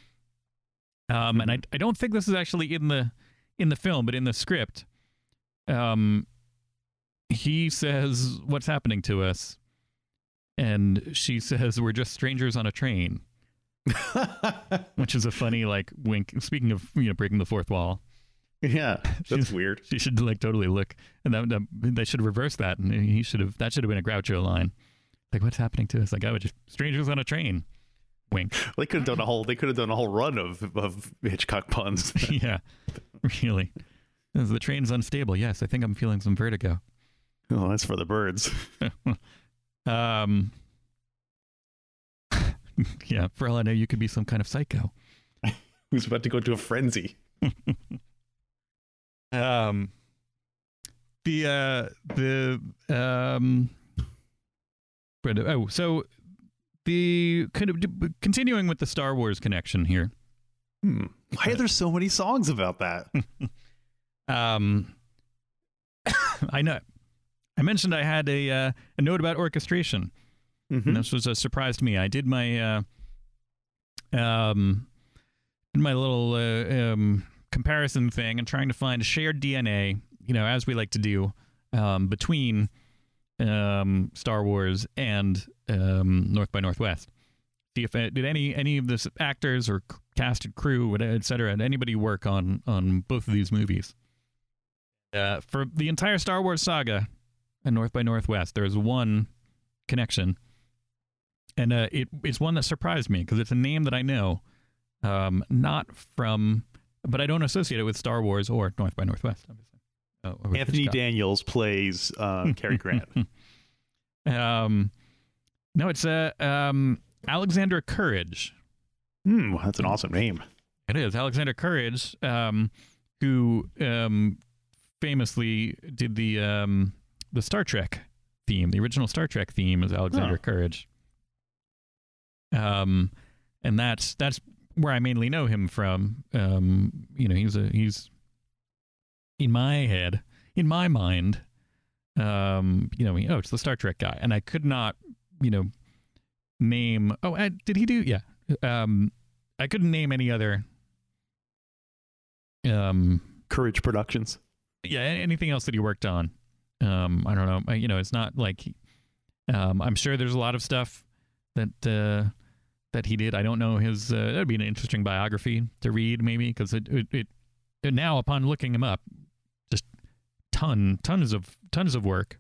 Um, 1.09 1.41
and 1.41 1.51
I 1.51 1.59
I 1.73 1.79
don't 1.79 1.97
think 1.97 2.13
this 2.13 2.29
is 2.29 2.35
actually 2.35 2.73
in 2.73 2.89
the 2.89 3.11
in 3.59 3.71
the 3.71 3.77
film, 3.77 4.07
but 4.07 4.15
in 4.15 4.25
the 4.25 4.33
script, 4.33 4.85
um, 5.67 6.27
he 7.29 7.71
says 7.71 8.41
what's 8.47 8.67
happening 8.67 9.03
to 9.03 9.23
us, 9.23 9.59
and 10.59 11.11
she 11.15 11.41
says 11.41 11.81
we're 11.81 11.93
just 11.93 12.13
strangers 12.13 12.57
on 12.57 12.67
a 12.67 12.73
train, 12.73 13.21
which 14.97 15.15
is 15.15 15.25
a 15.25 15.31
funny 15.31 15.65
like 15.65 15.91
wink. 16.03 16.35
Speaking 16.41 16.73
of 16.73 16.91
you 16.95 17.05
know 17.05 17.15
breaking 17.15 17.39
the 17.39 17.47
fourth 17.47 17.71
wall, 17.71 18.03
yeah, 18.61 18.99
that's 19.03 19.29
She's- 19.29 19.53
weird. 19.53 19.81
she 19.85 19.99
should 19.99 20.21
like 20.21 20.41
totally 20.41 20.67
look, 20.67 20.95
and 21.25 21.33
that, 21.35 21.49
that 21.49 21.67
they 21.95 22.05
should 22.05 22.23
reverse 22.23 22.57
that, 22.57 22.79
and 22.79 22.93
he 22.93 23.23
should 23.23 23.41
have 23.41 23.57
that 23.59 23.73
should 23.73 23.85
have 23.85 23.89
been 23.89 23.99
a 23.99 24.03
Groucho 24.03 24.43
line, 24.45 24.73
like 25.33 25.43
what's 25.43 25.57
happening 25.57 25.87
to 25.89 26.03
us? 26.03 26.13
Like 26.13 26.25
I 26.25 26.33
would 26.33 26.43
just 26.43 26.55
strangers 26.67 27.09
on 27.09 27.19
a 27.19 27.25
train, 27.25 27.65
wink. 28.33 28.53
They 28.77 28.87
could 28.87 28.99
have 29.01 29.07
done 29.07 29.21
a 29.21 29.25
whole. 29.27 29.45
They 29.45 29.55
could 29.57 29.69
have 29.69 29.77
done 29.77 29.91
a 29.91 29.97
whole 29.97 30.09
run 30.09 30.39
of 30.39 30.63
of 30.77 31.13
Hitchcock 31.23 31.71
puns. 31.71 32.13
yeah, 32.31 32.59
really. 33.43 33.73
The 34.35 34.59
train's 34.59 34.91
unstable. 34.91 35.35
Yes, 35.37 35.63
I 35.63 35.67
think 35.67 35.83
I'm 35.83 35.95
feeling 35.95 36.21
some 36.21 36.37
vertigo. 36.37 36.81
oh, 37.51 37.69
that's 37.71 37.85
for 37.85 37.97
the 37.97 38.05
birds. 38.05 38.51
Um, 39.87 40.53
yeah, 43.07 43.29
for 43.35 43.49
all 43.49 43.57
I 43.57 43.63
know, 43.63 43.73
you 43.73 43.87
could 43.87 43.99
be 43.99 44.09
some 44.09 44.25
kind 44.25 44.41
of 44.41 44.49
psycho. 44.49 44.93
Who's 45.91 46.07
about 46.07 46.23
to 46.25 46.29
go 46.29 46.41
to 46.41 46.53
a 46.53 46.57
frenzy? 46.57 47.17
Um, 49.31 49.91
the 51.25 51.47
uh, 51.47 52.15
the 52.15 52.61
um, 52.89 53.69
but, 55.23 55.39
oh, 55.39 55.67
so 55.67 56.05
the 56.87 57.47
kind 57.53 57.69
of 57.69 57.77
continuing 58.23 58.67
with 58.67 58.79
the 58.79 58.87
Star 58.87 59.15
Wars 59.15 59.39
connection 59.39 59.85
here. 59.85 60.11
Hmm. 60.83 61.07
Why 61.35 61.53
are 61.53 61.57
there 61.57 61.69
so 61.69 61.91
many 61.93 62.09
songs 62.09 62.49
about 62.49 62.79
that? 62.79 63.09
Um, 64.29 64.95
I 66.51 66.63
know. 66.63 66.81
I 67.59 67.63
mentioned 67.63 67.95
I 67.95 68.05
had 68.05 68.29
a 68.29 68.51
uh, 68.51 68.73
a 68.97 69.03
note 69.03 69.21
about 69.21 69.37
orchestration. 69.37 70.13
Mhm. 70.73 70.87
And 70.87 70.97
this 70.97 71.13
was 71.13 71.27
a 71.27 71.35
surprise 71.35 71.77
to 71.79 71.85
me. 71.85 71.97
I 71.99 72.09
did 72.09 72.27
my 72.27 72.61
uh, 72.61 72.83
um, 74.13 74.87
my 75.75 75.93
little 75.95 76.35
uh, 76.35 76.93
um, 76.93 77.27
comparison 77.53 78.11
thing 78.11 78.39
and 78.39 78.47
trying 78.47 78.69
to 78.69 78.75
find 78.75 79.03
a 79.03 79.05
shared 79.05 79.41
DNA, 79.41 80.01
you 80.27 80.35
know, 80.35 80.45
as 80.47 80.67
we 80.67 80.75
like 80.75 80.91
to 80.91 80.99
do, 80.99 81.33
um, 81.73 82.09
between 82.09 82.69
um, 83.41 84.11
Star 84.15 84.43
Wars 84.43 84.87
and 84.97 85.47
um, 85.69 86.33
North 86.33 86.51
by 86.53 86.61
Northwest. 86.61 87.09
See 87.77 87.85
if 87.85 87.95
uh, 87.95 88.11
did 88.11 88.25
any 88.25 88.55
any 88.55 88.77
of 88.79 88.89
the 88.89 89.11
actors 89.21 89.69
or 89.69 89.83
c- 89.91 89.99
cast 90.17 90.45
and 90.45 90.55
crew, 90.55 90.97
et 91.01 91.25
cetera, 91.25 91.57
did 91.57 91.63
anybody 91.65 91.95
work 91.97 92.27
on 92.27 92.63
on 92.67 93.01
both 93.01 93.27
of 93.29 93.35
these 93.35 93.53
movies? 93.53 93.95
Uh, 95.15 95.41
for 95.41 95.65
the 95.75 95.89
entire 95.89 96.19
Star 96.19 96.43
Wars 96.43 96.61
saga 96.61 97.09
and 97.65 97.75
North 97.75 97.93
by 97.93 98.03
Northwest, 98.03 98.55
there 98.55 98.65
is 98.65 98.77
one 98.77 99.27
connection 99.87 100.37
and 101.59 101.73
uh, 101.73 101.89
it 101.93 102.09
it's 102.25 102.41
one 102.41 102.55
that 102.55 102.63
surprised 102.63 103.11
me 103.11 103.21
because 103.21 103.39
it's 103.39 103.51
a 103.51 103.57
name 103.57 103.85
that 103.85 103.93
I 103.95 104.03
know, 104.03 104.41
um, 105.03 105.45
not 105.51 105.87
from, 106.17 106.65
but 107.07 107.21
I 107.21 107.27
don't 107.27 107.43
associate 107.43 107.81
it 107.81 107.85
with 107.85 107.97
Star 107.97 108.23
Wars 108.23 108.49
or 108.49 108.73
North 108.79 108.97
by 108.97 109.05
Northwest. 109.05 109.45
Obviously, 109.49 110.51
with 110.51 110.61
Anthony 110.61 110.79
Hitchcock. 110.79 110.95
Daniels 110.95 111.43
plays 111.43 112.13
uh, 112.17 112.53
Cary 112.57 112.77
Grant. 112.79 113.09
um, 114.27 114.91
no, 115.75 115.89
it's 115.89 116.05
uh, 116.05 116.31
um, 116.41 117.01
Alexander 117.27 117.81
Courage. 117.81 118.55
Hmm, 119.25 119.57
that's 119.63 119.79
an 119.79 119.85
awesome 119.85 120.13
name. 120.13 120.43
It 120.89 120.97
is 120.97 121.15
Alexander 121.15 121.55
Courage, 121.55 122.17
um, 122.23 122.71
who 123.21 123.69
um, 123.81 124.39
famously 125.01 125.77
did 125.95 126.15
the 126.15 126.41
um, 126.41 126.93
the 127.33 127.43
Star 127.43 127.65
Trek 127.65 128.01
theme. 128.47 128.71
The 128.71 128.81
original 128.81 129.07
Star 129.09 129.27
Trek 129.27 129.53
theme 129.53 129.83
is 129.83 129.93
Alexander 129.93 130.35
Oh. 130.35 130.39
Courage. 130.39 130.89
Um, 132.57 133.11
and 133.63 133.79
that's 133.79 134.15
that's 134.15 134.41
where 134.75 134.93
I 134.93 134.99
mainly 135.01 135.29
know 135.29 135.47
him 135.47 135.69
from. 135.69 136.25
Um, 136.33 136.93
you 137.15 137.29
know, 137.29 137.35
he's 137.35 137.57
a 137.57 137.69
he's 137.69 138.11
in 139.39 139.51
my 139.53 139.87
head, 139.87 140.23
in 140.57 140.67
my 140.67 140.89
mind. 140.89 141.43
Um, 142.19 142.91
you 142.97 143.05
know, 143.05 143.15
he- 143.17 143.29
oh, 143.29 143.39
it's 143.39 143.51
the 143.51 143.59
Star 143.59 143.77
Trek 143.77 143.99
guy, 143.99 144.19
and 144.21 144.33
I 144.35 144.41
could 144.41 144.65
not, 144.65 144.97
you 145.43 145.51
know, 145.51 145.65
name. 146.59 147.13
Oh, 147.23 147.37
uh, 147.37 147.51
did 147.65 147.77
he 147.77 147.87
do? 147.87 148.03
Yeah. 148.03 148.21
Um, 148.63 149.13
I 149.59 149.67
couldn't 149.67 149.91
name 149.91 150.11
any 150.11 150.31
other. 150.31 150.65
Um, 152.69 153.21
Courage 153.49 153.83
Productions. 153.83 154.39
yeah, 154.85 155.01
anything 155.01 155.51
else 155.51 155.65
that 155.67 155.75
he 155.75 155.81
worked 155.81 156.05
on. 156.07 156.31
Um, 156.81 157.25
I 157.27 157.35
don't 157.35 157.47
know. 157.67 157.75
You 157.75 157.89
know, 157.89 157.99
it's 157.99 158.13
not 158.13 158.37
like. 158.37 158.63
Um, 159.53 159.81
I'm 159.81 159.95
sure 159.95 160.17
there's 160.17 160.35
a 160.35 160.39
lot 160.39 160.55
of 160.55 160.63
stuff 160.63 161.05
that 161.55 161.69
uh, 161.87 162.31
that 162.93 163.07
he 163.07 163.17
did. 163.17 163.35
I 163.35 163.43
don't 163.43 163.59
know 163.59 163.79
his. 163.79 164.13
Uh, 164.13 164.17
that'd 164.33 164.49
be 164.49 164.55
an 164.55 164.61
interesting 164.61 165.03
biography 165.03 165.63
to 165.81 165.91
read, 165.91 166.23
maybe, 166.23 166.49
because 166.49 166.75
it, 166.75 166.87
it 166.89 167.07
it 167.13 167.27
it 167.83 167.95
now 167.95 168.19
upon 168.19 168.47
looking 168.47 168.75
him 168.75 168.85
up, 168.85 169.01
just 169.71 169.85
ton 170.53 170.99
tons 171.03 171.33
of 171.33 171.57
tons 171.73 171.95
of 171.95 172.05
work. 172.05 172.39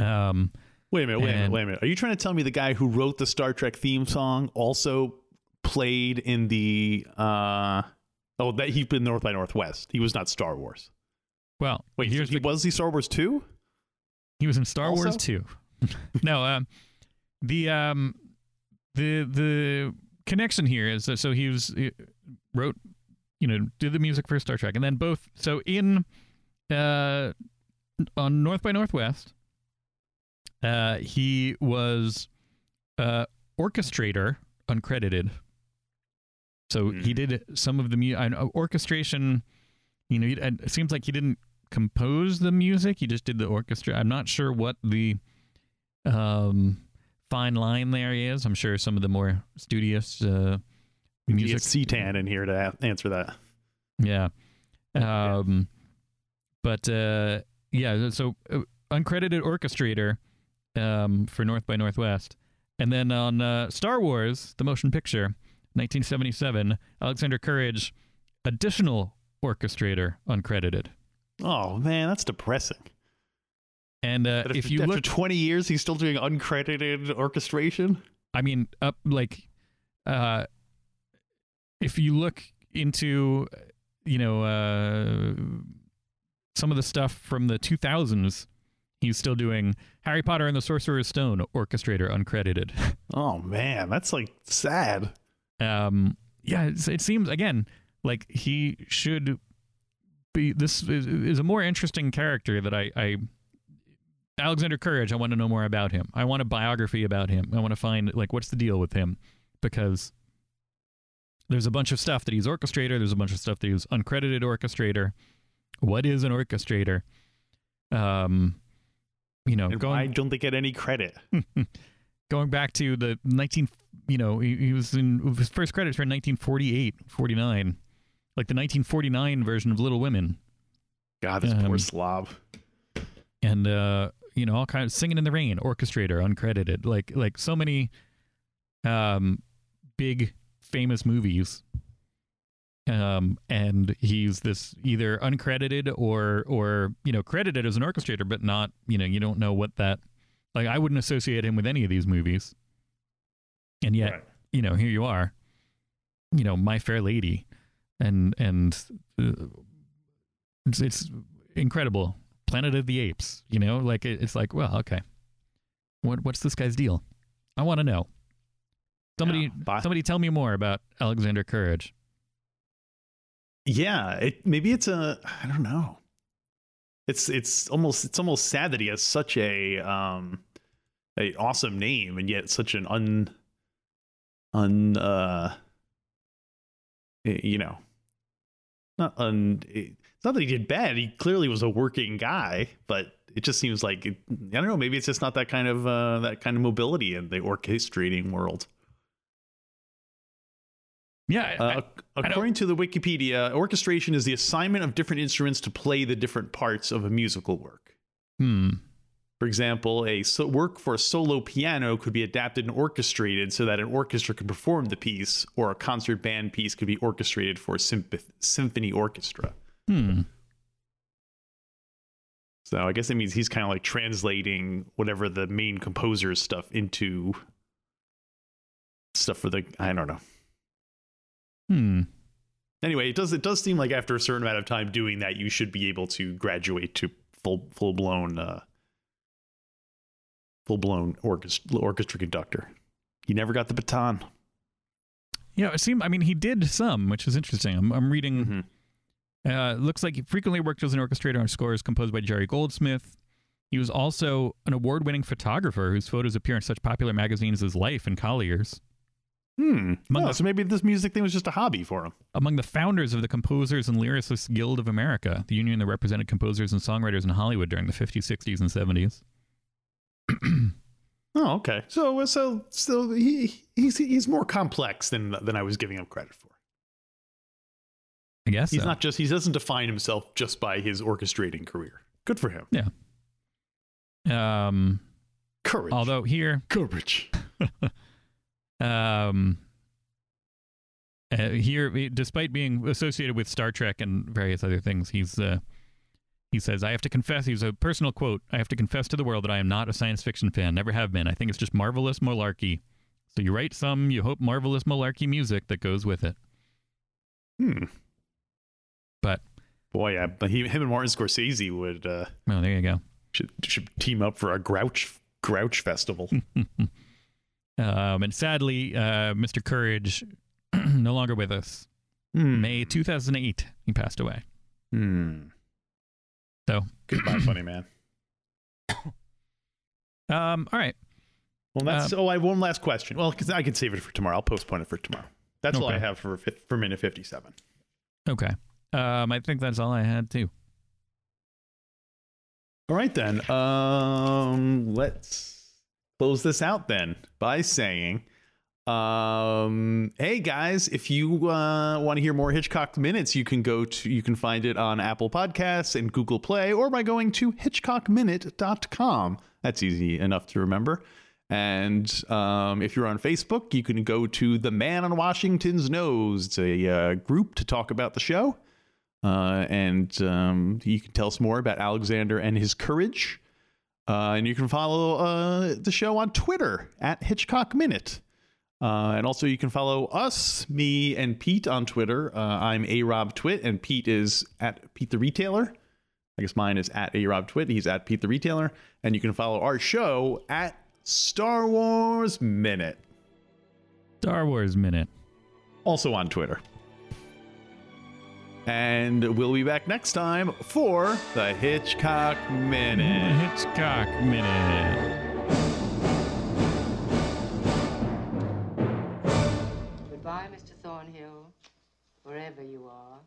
Um, 0.00 0.52
Wait 0.90 1.04
a 1.04 1.06
minute, 1.06 1.20
wait 1.20 1.30
a 1.30 1.32
minute, 1.32 1.50
wait 1.50 1.62
a 1.62 1.66
minute. 1.66 1.82
Are 1.82 1.86
you 1.86 1.96
trying 1.96 2.12
to 2.12 2.22
tell 2.22 2.34
me 2.34 2.42
the 2.42 2.50
guy 2.50 2.74
who 2.74 2.86
wrote 2.86 3.16
the 3.16 3.26
Star 3.26 3.54
Trek 3.54 3.76
theme 3.76 4.06
song 4.06 4.50
also 4.52 5.14
played 5.62 6.18
in 6.18 6.48
the 6.48 7.06
uh 7.16 7.80
oh 8.38 8.52
that 8.52 8.68
he's 8.68 8.86
been 8.86 9.04
North 9.04 9.22
by 9.22 9.32
Northwest. 9.32 9.88
He 9.90 10.00
was 10.00 10.14
not 10.14 10.28
Star 10.28 10.54
Wars. 10.54 10.90
Well, 11.62 11.84
Wait, 11.96 12.10
here's 12.12 12.28
he 12.28 12.40
the, 12.40 12.42
was 12.42 12.64
he 12.64 12.72
Star 12.72 12.90
Wars 12.90 13.06
two? 13.06 13.44
he 14.40 14.48
was 14.48 14.56
in 14.56 14.64
Star 14.64 14.88
also? 14.88 15.04
Wars 15.04 15.16
two. 15.16 15.44
no, 16.24 16.42
um, 16.44 16.66
the 17.40 17.70
um, 17.70 18.16
the 18.96 19.22
the 19.22 19.94
connection 20.26 20.66
here 20.66 20.88
is 20.88 21.06
that 21.06 21.18
so 21.20 21.30
he 21.30 21.48
was 21.48 21.68
he 21.76 21.92
wrote, 22.52 22.74
you 23.38 23.46
know, 23.46 23.68
did 23.78 23.92
the 23.92 24.00
music 24.00 24.26
for 24.26 24.40
Star 24.40 24.56
Trek, 24.56 24.74
and 24.74 24.82
then 24.82 24.96
both. 24.96 25.28
So 25.36 25.60
in 25.64 26.04
uh, 26.68 27.32
on 28.16 28.42
North 28.42 28.62
by 28.62 28.72
Northwest, 28.72 29.32
uh, 30.64 30.96
he 30.96 31.54
was 31.60 32.26
uh 32.98 33.26
orchestrator 33.56 34.36
uncredited. 34.68 35.30
So 36.70 36.90
he 36.90 37.10
Hmm. 37.10 37.14
did 37.14 37.44
some 37.54 37.78
of 37.78 37.90
the 37.90 37.96
mu- 37.96 38.16
I 38.16 38.26
know, 38.28 38.50
orchestration. 38.52 39.44
You 40.08 40.18
know, 40.18 40.26
it 40.26 40.70
seems 40.72 40.90
like 40.90 41.04
he 41.06 41.12
didn't 41.12 41.38
compose 41.72 42.38
the 42.38 42.52
music; 42.52 42.98
he 43.00 43.08
just 43.08 43.24
did 43.24 43.38
the 43.38 43.46
orchestra. 43.46 43.94
I'm 43.94 44.08
not 44.08 44.28
sure 44.28 44.52
what 44.52 44.76
the 44.84 45.16
um, 46.04 46.78
fine 47.30 47.54
line 47.54 47.90
there 47.90 48.12
is. 48.14 48.44
I'm 48.44 48.54
sure 48.54 48.78
some 48.78 48.94
of 48.96 49.02
the 49.02 49.08
more 49.08 49.42
studious 49.56 50.22
uh, 50.22 50.58
Music. 51.26 51.46
music. 51.54 51.60
C-Tan 51.60 52.14
in 52.16 52.26
here 52.26 52.44
to 52.44 52.52
a- 52.80 52.84
answer 52.84 53.08
that. 53.08 53.34
Yeah. 53.98 54.28
Um, 54.94 55.68
but 56.62 56.88
uh, 56.88 57.40
yeah, 57.70 58.10
so 58.10 58.36
uh, 58.50 58.60
uncredited 58.90 59.40
orchestrator 59.40 60.18
um, 60.76 61.26
for 61.26 61.44
North 61.44 61.66
by 61.66 61.76
Northwest. 61.76 62.36
And 62.78 62.92
then 62.92 63.10
on 63.12 63.40
uh, 63.40 63.70
Star 63.70 64.00
Wars, 64.00 64.54
the 64.58 64.64
motion 64.64 64.90
picture, 64.90 65.34
1977, 65.74 66.76
Alexander 67.00 67.38
Courage, 67.38 67.94
additional 68.44 69.14
orchestrator, 69.44 70.16
uncredited. 70.28 70.86
Oh 71.42 71.76
man, 71.78 72.08
that's 72.08 72.24
depressing. 72.24 72.78
And 74.02 74.26
uh, 74.26 74.44
But 74.46 74.56
if 74.56 74.70
you 74.70 74.80
after 74.82 74.94
look, 74.94 75.02
20 75.04 75.34
years, 75.34 75.68
he's 75.68 75.80
still 75.80 75.94
doing 75.94 76.16
uncredited 76.16 77.10
orchestration. 77.12 78.02
I 78.34 78.42
mean, 78.42 78.66
up 78.80 78.96
like, 79.04 79.46
uh, 80.06 80.46
if 81.80 81.98
you 81.98 82.16
look 82.18 82.42
into, 82.74 83.46
you 84.04 84.18
know, 84.18 84.42
uh, 84.42 85.34
some 86.56 86.70
of 86.70 86.76
the 86.76 86.82
stuff 86.82 87.12
from 87.12 87.46
the 87.46 87.58
2000s, 87.58 88.46
he's 89.00 89.16
still 89.16 89.34
doing 89.34 89.74
Harry 90.02 90.22
Potter 90.22 90.46
and 90.46 90.56
the 90.56 90.62
Sorcerer's 90.62 91.06
Stone, 91.08 91.44
orchestrator, 91.54 92.10
uncredited. 92.10 92.72
Oh 93.14 93.36
man, 93.40 93.90
that's 93.90 94.14
like 94.14 94.32
sad. 94.44 95.10
um, 95.60 96.16
yeah, 96.42 96.62
it's, 96.64 96.88
it 96.88 97.02
seems 97.02 97.28
again 97.28 97.66
like 98.02 98.24
he 98.30 98.78
should 98.88 99.38
be. 100.32 100.52
This 100.52 100.82
is, 100.82 101.06
is 101.06 101.38
a 101.38 101.42
more 101.42 101.62
interesting 101.62 102.10
character 102.10 102.60
that 102.60 102.74
I, 102.74 102.90
I 102.96 103.16
Alexander 104.38 104.78
Courage. 104.78 105.12
I 105.12 105.16
want 105.16 105.32
to 105.32 105.36
know 105.36 105.48
more 105.48 105.64
about 105.64 105.92
him. 105.92 106.08
I 106.14 106.24
want 106.24 106.42
a 106.42 106.44
biography 106.44 107.04
about 107.04 107.30
him. 107.30 107.52
I 107.54 107.60
want 107.60 107.72
to 107.72 107.76
find 107.76 108.12
like 108.14 108.32
what's 108.32 108.48
the 108.48 108.56
deal 108.56 108.78
with 108.78 108.92
him 108.92 109.18
because 109.60 110.12
there's 111.48 111.66
a 111.66 111.70
bunch 111.70 111.92
of 111.92 112.00
stuff 112.00 112.24
that 112.24 112.34
he's 112.34 112.46
orchestrator. 112.46 112.98
There's 112.98 113.12
a 113.12 113.16
bunch 113.16 113.32
of 113.32 113.38
stuff 113.38 113.58
that 113.60 113.68
he's 113.68 113.86
uncredited 113.86 114.42
orchestrator. 114.42 115.12
What 115.80 116.06
is 116.06 116.24
an 116.24 116.32
orchestrator? 116.32 117.02
Um, 117.90 118.60
you 119.46 119.56
know, 119.56 119.66
And 119.66 119.80
going 119.80 119.92
why 119.92 120.06
don't 120.06 120.28
they 120.28 120.38
get 120.38 120.54
any 120.54 120.72
credit? 120.72 121.14
going 122.30 122.48
back 122.48 122.72
to 122.72 122.96
the 122.96 123.18
19 123.24 123.68
you 124.08 124.16
know 124.16 124.38
he, 124.38 124.56
he 124.56 124.72
was 124.72 124.94
in 124.94 125.34
his 125.36 125.50
first 125.50 125.74
credits 125.74 125.98
were 125.98 126.02
in 126.02 126.08
1948 126.08 126.94
49 127.08 127.76
like 128.36 128.46
the 128.48 128.54
1949 128.54 129.44
version 129.44 129.70
of 129.72 129.78
little 129.80 130.00
women 130.00 130.38
God, 131.22 131.42
this 131.42 131.52
Um, 131.52 131.64
poor 131.66 131.78
slob. 131.78 132.28
and 133.42 133.66
uh 133.66 134.10
you 134.34 134.46
know 134.46 134.54
all 134.56 134.66
kinds 134.66 134.92
of 134.92 134.98
singing 134.98 135.18
in 135.18 135.24
the 135.24 135.30
rain 135.30 135.58
orchestrator 135.58 136.22
uncredited 136.24 136.84
like 136.86 137.12
like 137.14 137.36
so 137.38 137.54
many 137.54 137.90
um 138.84 139.42
big 139.96 140.32
famous 140.60 141.04
movies 141.06 141.62
um 142.88 143.38
and 143.48 143.94
he's 144.00 144.40
this 144.40 144.74
either 144.82 145.18
uncredited 145.18 145.92
or 145.96 146.42
or 146.48 146.92
you 147.04 147.12
know 147.12 147.22
credited 147.22 147.64
as 147.66 147.76
an 147.76 147.82
orchestrator 147.82 148.28
but 148.28 148.42
not 148.42 148.70
you 148.88 148.98
know 148.98 149.04
you 149.04 149.20
don't 149.20 149.38
know 149.38 149.52
what 149.52 149.76
that 149.76 150.00
like 150.54 150.66
i 150.66 150.78
wouldn't 150.78 150.98
associate 150.98 151.44
him 151.44 151.54
with 151.54 151.66
any 151.66 151.84
of 151.84 151.90
these 151.90 152.06
movies 152.06 152.54
and 153.84 153.94
yet 153.94 154.12
Right. 154.12 154.24
you 154.52 154.62
know 154.62 154.74
here 154.74 154.88
you 154.88 155.04
are 155.04 155.32
you 156.34 156.42
know 156.42 156.56
my 156.56 156.78
fair 156.80 157.00
lady 157.00 157.46
and 158.02 158.34
and 158.38 158.84
uh, 159.20 159.46
it's, 160.66 160.80
it's 160.80 161.10
incredible. 161.56 162.16
Planet 162.46 162.74
of 162.74 162.86
the 162.86 163.00
apes 163.00 163.44
you 163.50 163.58
know 163.58 163.78
like 163.78 164.04
it, 164.04 164.20
it's 164.20 164.34
like 164.34 164.52
well 164.52 164.76
okay. 164.78 165.00
What 166.02 166.24
what's 166.24 166.40
this 166.40 166.54
guy's 166.54 166.76
deal? 166.76 167.02
I 167.56 167.62
want 167.62 167.78
to 167.78 167.84
know. 167.84 168.08
Somebody 169.18 169.50
Yeah, 169.66 169.80
somebody 169.80 170.02
tell 170.02 170.18
me 170.18 170.28
more 170.28 170.52
about 170.52 170.80
alexander 171.00 171.44
courage. 171.44 171.94
Yeah, 173.64 174.14
it 174.16 174.44
maybe 174.44 174.72
it's 174.72 174.88
a 174.88 175.18
I 175.42 175.46
don't 175.46 175.62
know. 175.62 175.98
It's 177.08 177.28
it's 177.28 177.68
almost 177.68 178.04
it's 178.04 178.18
almost 178.18 178.46
sad 178.46 178.72
that 178.72 178.80
he 178.80 178.88
has 178.88 179.02
such 179.02 179.36
a 179.36 179.78
um 179.78 180.40
a 181.18 181.34
awesome 181.36 181.78
name 181.78 182.18
and 182.18 182.28
yet 182.28 182.50
such 182.50 182.74
an 182.74 182.86
un 182.88 183.30
un 184.52 184.96
uh 184.96 185.54
you 187.24 187.58
know 187.58 187.78
not 189.02 189.14
un 189.18 189.62
it's 189.68 190.24
not 190.24 190.34
that 190.34 190.40
he 190.40 190.46
did 190.46 190.66
bad 190.68 190.96
he 190.96 191.08
clearly 191.18 191.48
was 191.48 191.62
a 191.62 191.68
working 191.68 192.16
guy 192.16 192.68
but 192.86 193.06
it 193.34 193.42
just 193.42 193.58
seems 193.58 193.82
like 193.82 194.04
it, 194.06 194.16
I 194.30 194.34
don't 194.60 194.66
know 194.68 194.76
maybe 194.76 194.96
it's 194.96 195.06
just 195.06 195.20
not 195.22 195.34
that 195.34 195.48
kind 195.48 195.66
of 195.68 195.86
uh 195.86 196.18
that 196.20 196.40
kind 196.40 196.56
of 196.56 196.62
mobility 196.62 197.14
in 197.14 197.28
the 197.28 197.40
orchestrating 197.40 198.30
world 198.30 198.66
yeah 201.28 201.56
Uh, 201.58 201.64
I- 201.64 201.78
ac- 201.78 201.84
according 202.16 202.54
to 202.54 202.66
the 202.66 202.76
Wikipedia, 202.76 203.52
orchestration 203.52 204.14
is 204.14 204.24
the 204.24 204.32
assignment 204.34 204.84
of 204.84 204.94
different 204.94 205.20
instruments 205.22 205.60
to 205.62 205.70
play 205.70 206.04
the 206.04 206.16
different 206.16 206.52
parts 206.52 206.92
of 206.92 207.04
a 207.04 207.10
musical 207.10 207.56
work. 207.58 207.94
hmm 208.38 208.70
For 209.42 209.48
example, 209.48 210.06
a 210.06 210.22
so- 210.22 210.46
work 210.46 210.78
for 210.78 210.94
a 210.94 210.98
solo 211.00 211.40
piano 211.40 211.96
could 211.96 212.12
be 212.12 212.22
adapted 212.22 212.64
and 212.64 212.70
orchestrated 212.70 213.52
so 213.52 213.64
that 213.64 213.80
an 213.80 213.86
orchestra 213.86 214.36
could 214.36 214.46
perform 214.46 214.84
the 214.84 214.96
piece, 214.96 215.44
or 215.56 215.72
a 215.72 215.74
concert 215.74 216.22
band 216.22 216.52
piece 216.52 216.76
could 216.76 216.86
be 216.86 216.96
orchestrated 216.98 217.58
for 217.58 217.74
a 217.74 217.78
symph- 217.80 218.30
symphony 218.38 218.92
orchestra. 218.92 219.52
hmm 219.88 220.20
So 222.66 222.86
I 222.86 222.92
guess 222.92 223.10
it 223.10 223.16
means 223.16 223.32
he's 223.32 223.48
kind 223.48 223.64
of 223.64 223.70
like 223.70 223.82
translating 223.82 224.86
whatever 224.94 225.28
the 225.28 225.48
main 225.48 225.78
composer's 225.78 226.40
stuff 226.40 226.70
into 226.70 227.32
stuff 229.16 229.38
for 229.38 229.50
the 229.50 229.64
I 229.80 229.92
don't 229.92 230.06
know. 230.06 230.20
hmm 231.68 232.02
anyway, 232.84 233.10
it 233.10 233.16
does 233.16 233.32
it 233.32 233.42
does 233.42 233.60
seem 233.60 233.76
like 233.76 233.90
after 233.90 234.14
a 234.14 234.20
certain 234.20 234.44
amount 234.44 234.58
of 234.58 234.66
time 234.66 234.92
doing 234.92 235.18
that, 235.18 235.34
you 235.34 235.48
should 235.48 235.72
be 235.72 235.88
able 235.88 236.06
to 236.06 236.34
graduate 236.34 236.94
to 236.94 237.10
full 237.42 237.66
full 237.74 237.92
blown 237.92 238.38
uh, 238.38 238.60
full 240.66 240.78
blown 240.78 241.16
orchestra 241.22 241.78
orchestra 241.78 242.18
conductor. 242.18 242.70
He 243.26 243.34
never 243.34 243.52
got 243.52 243.68
the 243.68 243.74
baton. 243.74 244.20
yeah 245.56 245.70
it 245.72 245.80
seemed 245.80 246.02
i 246.02 246.08
mean 246.08 246.22
he 246.22 246.34
did 246.34 246.68
some 246.68 247.08
which 247.08 247.28
is 247.28 247.36
interesting 247.36 247.76
i'm, 247.76 247.92
I'm 247.92 248.10
reading 248.10 248.44
Mhm. 248.46 248.64
Uh, 249.44 249.74
looks 249.74 250.02
like 250.04 250.14
he 250.14 250.22
frequently 250.22 250.60
worked 250.60 250.82
as 250.84 250.94
an 250.94 251.00
orchestrator 251.00 251.40
on 251.40 251.48
scores 251.48 251.82
composed 251.82 252.12
by 252.12 252.20
Jerry 252.20 252.46
Goldsmith. 252.46 253.16
He 253.72 253.78
was 253.78 253.90
also 253.90 254.54
an 254.66 254.72
award 254.72 255.04
winning 255.04 255.24
photographer 255.24 255.90
whose 255.90 256.06
photos 256.06 256.36
appear 256.36 256.54
in 256.54 256.62
such 256.62 256.80
popular 256.84 257.12
magazines 257.12 257.60
as 257.60 257.74
Life 257.74 258.06
and 258.06 258.16
Collier's. 258.16 258.80
Hmm. 259.58 259.94
Among 260.10 260.22
Oh, 260.22 260.26
the- 260.28 260.34
so 260.34 260.44
maybe 260.44 260.62
this 260.62 260.84
music 260.84 261.12
thing 261.12 261.24
was 261.24 261.32
just 261.32 261.48
a 261.48 261.50
hobby 261.50 261.82
for 261.82 262.04
him. 262.06 262.12
Among 262.34 262.54
the 262.54 262.62
founders 262.62 263.14
of 263.14 263.20
the 263.20 263.26
Composers 263.26 263.88
and 263.88 263.98
Lyricists 263.98 264.48
Guild 264.54 264.78
of 264.78 264.86
America, 264.86 265.44
the 265.48 265.56
union 265.56 265.80
that 265.80 265.86
represented 265.86 266.28
composers 266.28 266.72
and 266.72 266.80
songwriters 266.80 267.24
in 267.24 267.30
Hollywood 267.30 267.68
during 267.68 267.88
the 267.88 267.92
50s, 267.92 268.24
60s, 268.24 268.60
and 268.60 268.70
70s. 268.70 269.24
Oh, 271.34 271.54
okay. 271.54 271.82
So 271.88 272.24
so 272.26 272.66
so 272.68 273.10
he 273.10 273.64
he's 273.74 273.96
he's 273.96 274.28
more 274.28 274.44
complex 274.44 275.08
than 275.08 275.34
than 275.40 275.56
I 275.56 275.62
was 275.62 275.78
giving 275.78 275.96
him 275.96 276.04
credit 276.04 276.34
for. 276.34 276.48
I 278.46 278.50
guess 278.50 278.70
He's 278.70 278.82
so. 278.82 278.86
not 278.86 279.00
just 279.00 279.16
he 279.16 279.26
doesn't 279.26 279.52
define 279.52 279.88
himself 279.88 280.34
just 280.34 280.60
by 280.60 280.80
his 280.80 281.00
orchestrating 281.00 281.64
career. 281.66 282.02
Good 282.26 282.38
for 282.38 282.50
him. 282.50 282.66
Yeah. 282.70 282.88
Um, 284.66 285.00
Courage. 285.64 285.92
although 285.92 286.22
here, 286.22 286.62
courage. 286.68 287.30
um, 288.80 289.58
uh, 291.30 291.48
here, 291.50 291.88
despite 292.10 292.52
being 292.52 292.86
associated 292.86 293.36
with 293.36 293.48
Star 293.48 293.72
Trek 293.72 294.00
and 294.00 294.28
various 294.28 294.62
other 294.62 294.80
things, 294.80 295.10
he's 295.10 295.38
uh, 295.38 295.58
he 296.52 296.60
says, 296.60 296.84
"I 296.84 296.92
have 296.92 297.00
to 297.00 297.08
confess." 297.08 297.46
He's 297.46 297.62
a 297.62 297.72
personal 297.72 298.12
quote. 298.12 298.42
"I 298.52 298.58
have 298.58 298.68
to 298.68 298.76
confess 298.76 299.08
to 299.08 299.16
the 299.16 299.24
world 299.24 299.42
that 299.44 299.50
I 299.50 299.58
am 299.58 299.66
not 299.66 299.88
a 299.88 299.92
science 299.92 300.22
fiction 300.22 300.50
fan. 300.50 300.74
Never 300.74 300.92
have 300.92 301.10
been. 301.10 301.26
I 301.26 301.32
think 301.32 301.48
it's 301.48 301.58
just 301.58 301.74
marvelous 301.74 302.20
malarkey. 302.20 302.80
So 303.34 303.42
you 303.42 303.52
write 303.52 303.72
some, 303.74 304.10
you 304.10 304.22
hope 304.22 304.40
marvelous 304.40 304.84
malarkey 304.84 305.26
music 305.26 305.66
that 305.68 305.80
goes 305.80 306.04
with 306.04 306.22
it. 306.22 306.36
Hmm. 307.58 307.84
But 309.22 309.40
boy, 309.92 310.12
yeah, 310.12 310.26
but 310.26 310.50
he, 310.50 310.68
him 310.68 310.82
and 310.82 310.90
Martin 310.90 311.08
Scorsese 311.08 311.76
would 311.76 312.06
uh, 312.06 312.26
oh, 312.50 312.60
there 312.60 312.72
you 312.72 312.82
go. 312.82 313.00
should 313.32 313.50
should 313.64 313.88
team 313.98 314.20
up 314.20 314.36
for 314.36 314.52
a 314.52 314.58
Grouch 314.58 315.18
Grouch 315.42 315.80
festival. 315.80 316.30
Um, 317.78 318.22
and 318.22 318.34
sadly, 318.34 318.94
uh, 318.94 319.32
Mr. 319.34 319.64
Courage 319.64 320.22
no 320.94 321.14
longer 321.14 321.34
with 321.34 321.50
us. 321.50 321.88
May 322.34 322.84
2008, 322.84 323.66
he 323.84 323.92
passed 323.92 324.20
away. 324.20 324.42
Hmm. 324.92 325.44
So, 326.68 326.80
Goodbye, 327.06 327.38
funny 327.44 327.62
man. 327.62 327.84
um, 330.28 330.68
all 330.72 330.78
right. 330.78 330.94
Well, 331.74 331.84
that's. 331.84 332.12
oh, 332.12 332.28
I 332.28 332.34
have 332.34 332.42
one 332.42 332.60
last 332.60 332.82
question. 332.82 333.16
Well, 333.16 333.30
because 333.30 333.50
I 333.50 333.62
can 333.62 333.74
save 333.74 333.94
it 333.94 334.00
for 334.00 334.12
tomorrow. 334.12 334.36
I'll 334.36 334.42
postpone 334.42 334.82
it 334.82 334.88
for 334.88 334.98
tomorrow. 334.98 335.26
That's 335.62 335.78
all 335.78 335.88
I 335.88 335.98
have 335.98 336.18
for 336.18 336.36
for 336.36 336.76
minute 336.76 337.00
fifty-seven. 337.00 337.54
Okay. 338.28 338.50
Um, 338.92 339.32
I 339.32 339.40
think 339.40 339.60
that's 339.60 339.78
all 339.78 339.92
I 339.92 340.02
had 340.02 340.28
too. 340.28 340.50
All 342.88 342.96
right 342.96 343.14
then. 343.14 343.48
Um, 343.50 344.94
let's 344.94 345.70
close 346.18 346.42
this 346.42 346.60
out 346.60 346.88
then 346.88 347.16
by 347.38 347.62
saying, 347.62 348.24
um, 348.86 350.12
hey 350.18 350.40
guys, 350.40 350.88
if 350.88 351.10
you 351.10 351.48
uh, 351.48 352.00
want 352.00 352.16
to 352.16 352.20
hear 352.20 352.32
more 352.32 352.50
Hitchcock 352.50 352.96
minutes, 352.96 353.34
you 353.34 353.44
can 353.44 353.62
go 353.62 353.84
to 353.84 354.10
you 354.10 354.22
can 354.22 354.34
find 354.34 354.64
it 354.64 354.76
on 354.76 354.98
Apple 354.98 355.30
Podcasts 355.30 355.94
and 355.94 356.12
Google 356.12 356.40
Play, 356.40 356.72
or 356.72 356.90
by 356.90 357.02
going 357.02 357.30
to 357.32 357.52
hitchcockminute.com. 357.52 359.38
That's 359.62 359.82
easy 359.82 360.18
enough 360.18 360.46
to 360.46 360.60
remember. 360.60 361.02
And 361.48 362.10
um, 362.30 362.82
if 362.82 362.96
you're 362.96 363.06
on 363.06 363.18
Facebook, 363.18 363.74
you 363.74 363.82
can 363.82 364.02
go 364.04 364.26
to 364.26 364.58
the 364.58 364.70
Man 364.70 365.04
on 365.04 365.16
Washington's 365.16 365.90
Nose. 365.90 366.46
It's 366.46 366.58
a 366.58 366.88
uh, 366.88 367.14
group 367.14 367.54
to 367.56 367.64
talk 367.64 367.90
about 367.90 368.14
the 368.14 368.20
show. 368.20 368.56
Uh, 369.22 369.66
and 369.68 370.20
um, 370.22 370.80
you 370.82 370.98
can 370.98 371.12
tell 371.12 371.28
us 371.28 371.40
more 371.40 371.58
about 371.58 371.78
Alexander 371.78 372.38
and 372.38 372.56
his 372.56 372.74
courage. 372.74 373.38
Uh, 374.08 374.32
and 374.32 374.48
you 374.48 374.54
can 374.54 374.66
follow 374.66 375.16
uh, 375.16 375.74
the 375.78 375.92
show 375.92 376.16
on 376.16 376.30
Twitter 376.32 376.90
at 377.00 377.22
Hitchcock 377.22 377.74
Minute. 377.74 378.20
Uh, 378.82 379.14
and 379.16 379.24
also, 379.24 379.46
you 379.46 379.56
can 379.56 379.70
follow 379.70 380.06
us, 380.06 380.68
me, 380.68 381.16
and 381.16 381.38
Pete 381.38 381.68
on 381.68 381.86
Twitter. 381.86 382.36
Uh, 382.36 382.40
I'm 382.40 382.84
A 382.86 383.04
Rob 383.04 383.32
Twit, 383.34 383.62
and 383.62 383.80
Pete 383.80 384.08
is 384.08 384.44
at 384.58 384.92
Pete 384.94 385.10
the 385.10 385.18
Retailer. 385.18 385.72
I 386.36 386.42
guess 386.42 386.56
mine 386.56 386.76
is 386.78 386.88
at 386.88 387.14
A 387.14 387.26
Rob 387.26 387.46
Twit. 387.46 387.68
He's 387.70 387.86
at 387.86 388.06
Pete 388.06 388.22
the 388.22 388.26
Retailer. 388.28 388.72
And 389.04 389.14
you 389.14 389.20
can 389.20 389.32
follow 389.34 389.60
our 389.60 389.78
show 389.78 390.42
at 390.48 390.76
Star 391.04 391.68
Wars 391.68 392.40
Minute, 392.40 392.98
Star 394.20 394.46
Wars 394.46 394.76
Minute. 394.76 395.08
also 395.84 396.12
on 396.14 396.28
Twitter. 396.28 396.60
And 398.66 399.36
we'll 399.36 399.52
be 399.52 399.64
back 399.64 399.88
next 399.88 400.12
time 400.12 400.52
for 400.62 401.18
the 401.34 401.52
Hitchcock 401.54 402.36
Minute. 402.50 403.50
Hitchcock 403.50 404.08
Minute. 404.22 405.11
wherever 412.52 412.70
you 412.70 412.86
are, 412.86 413.20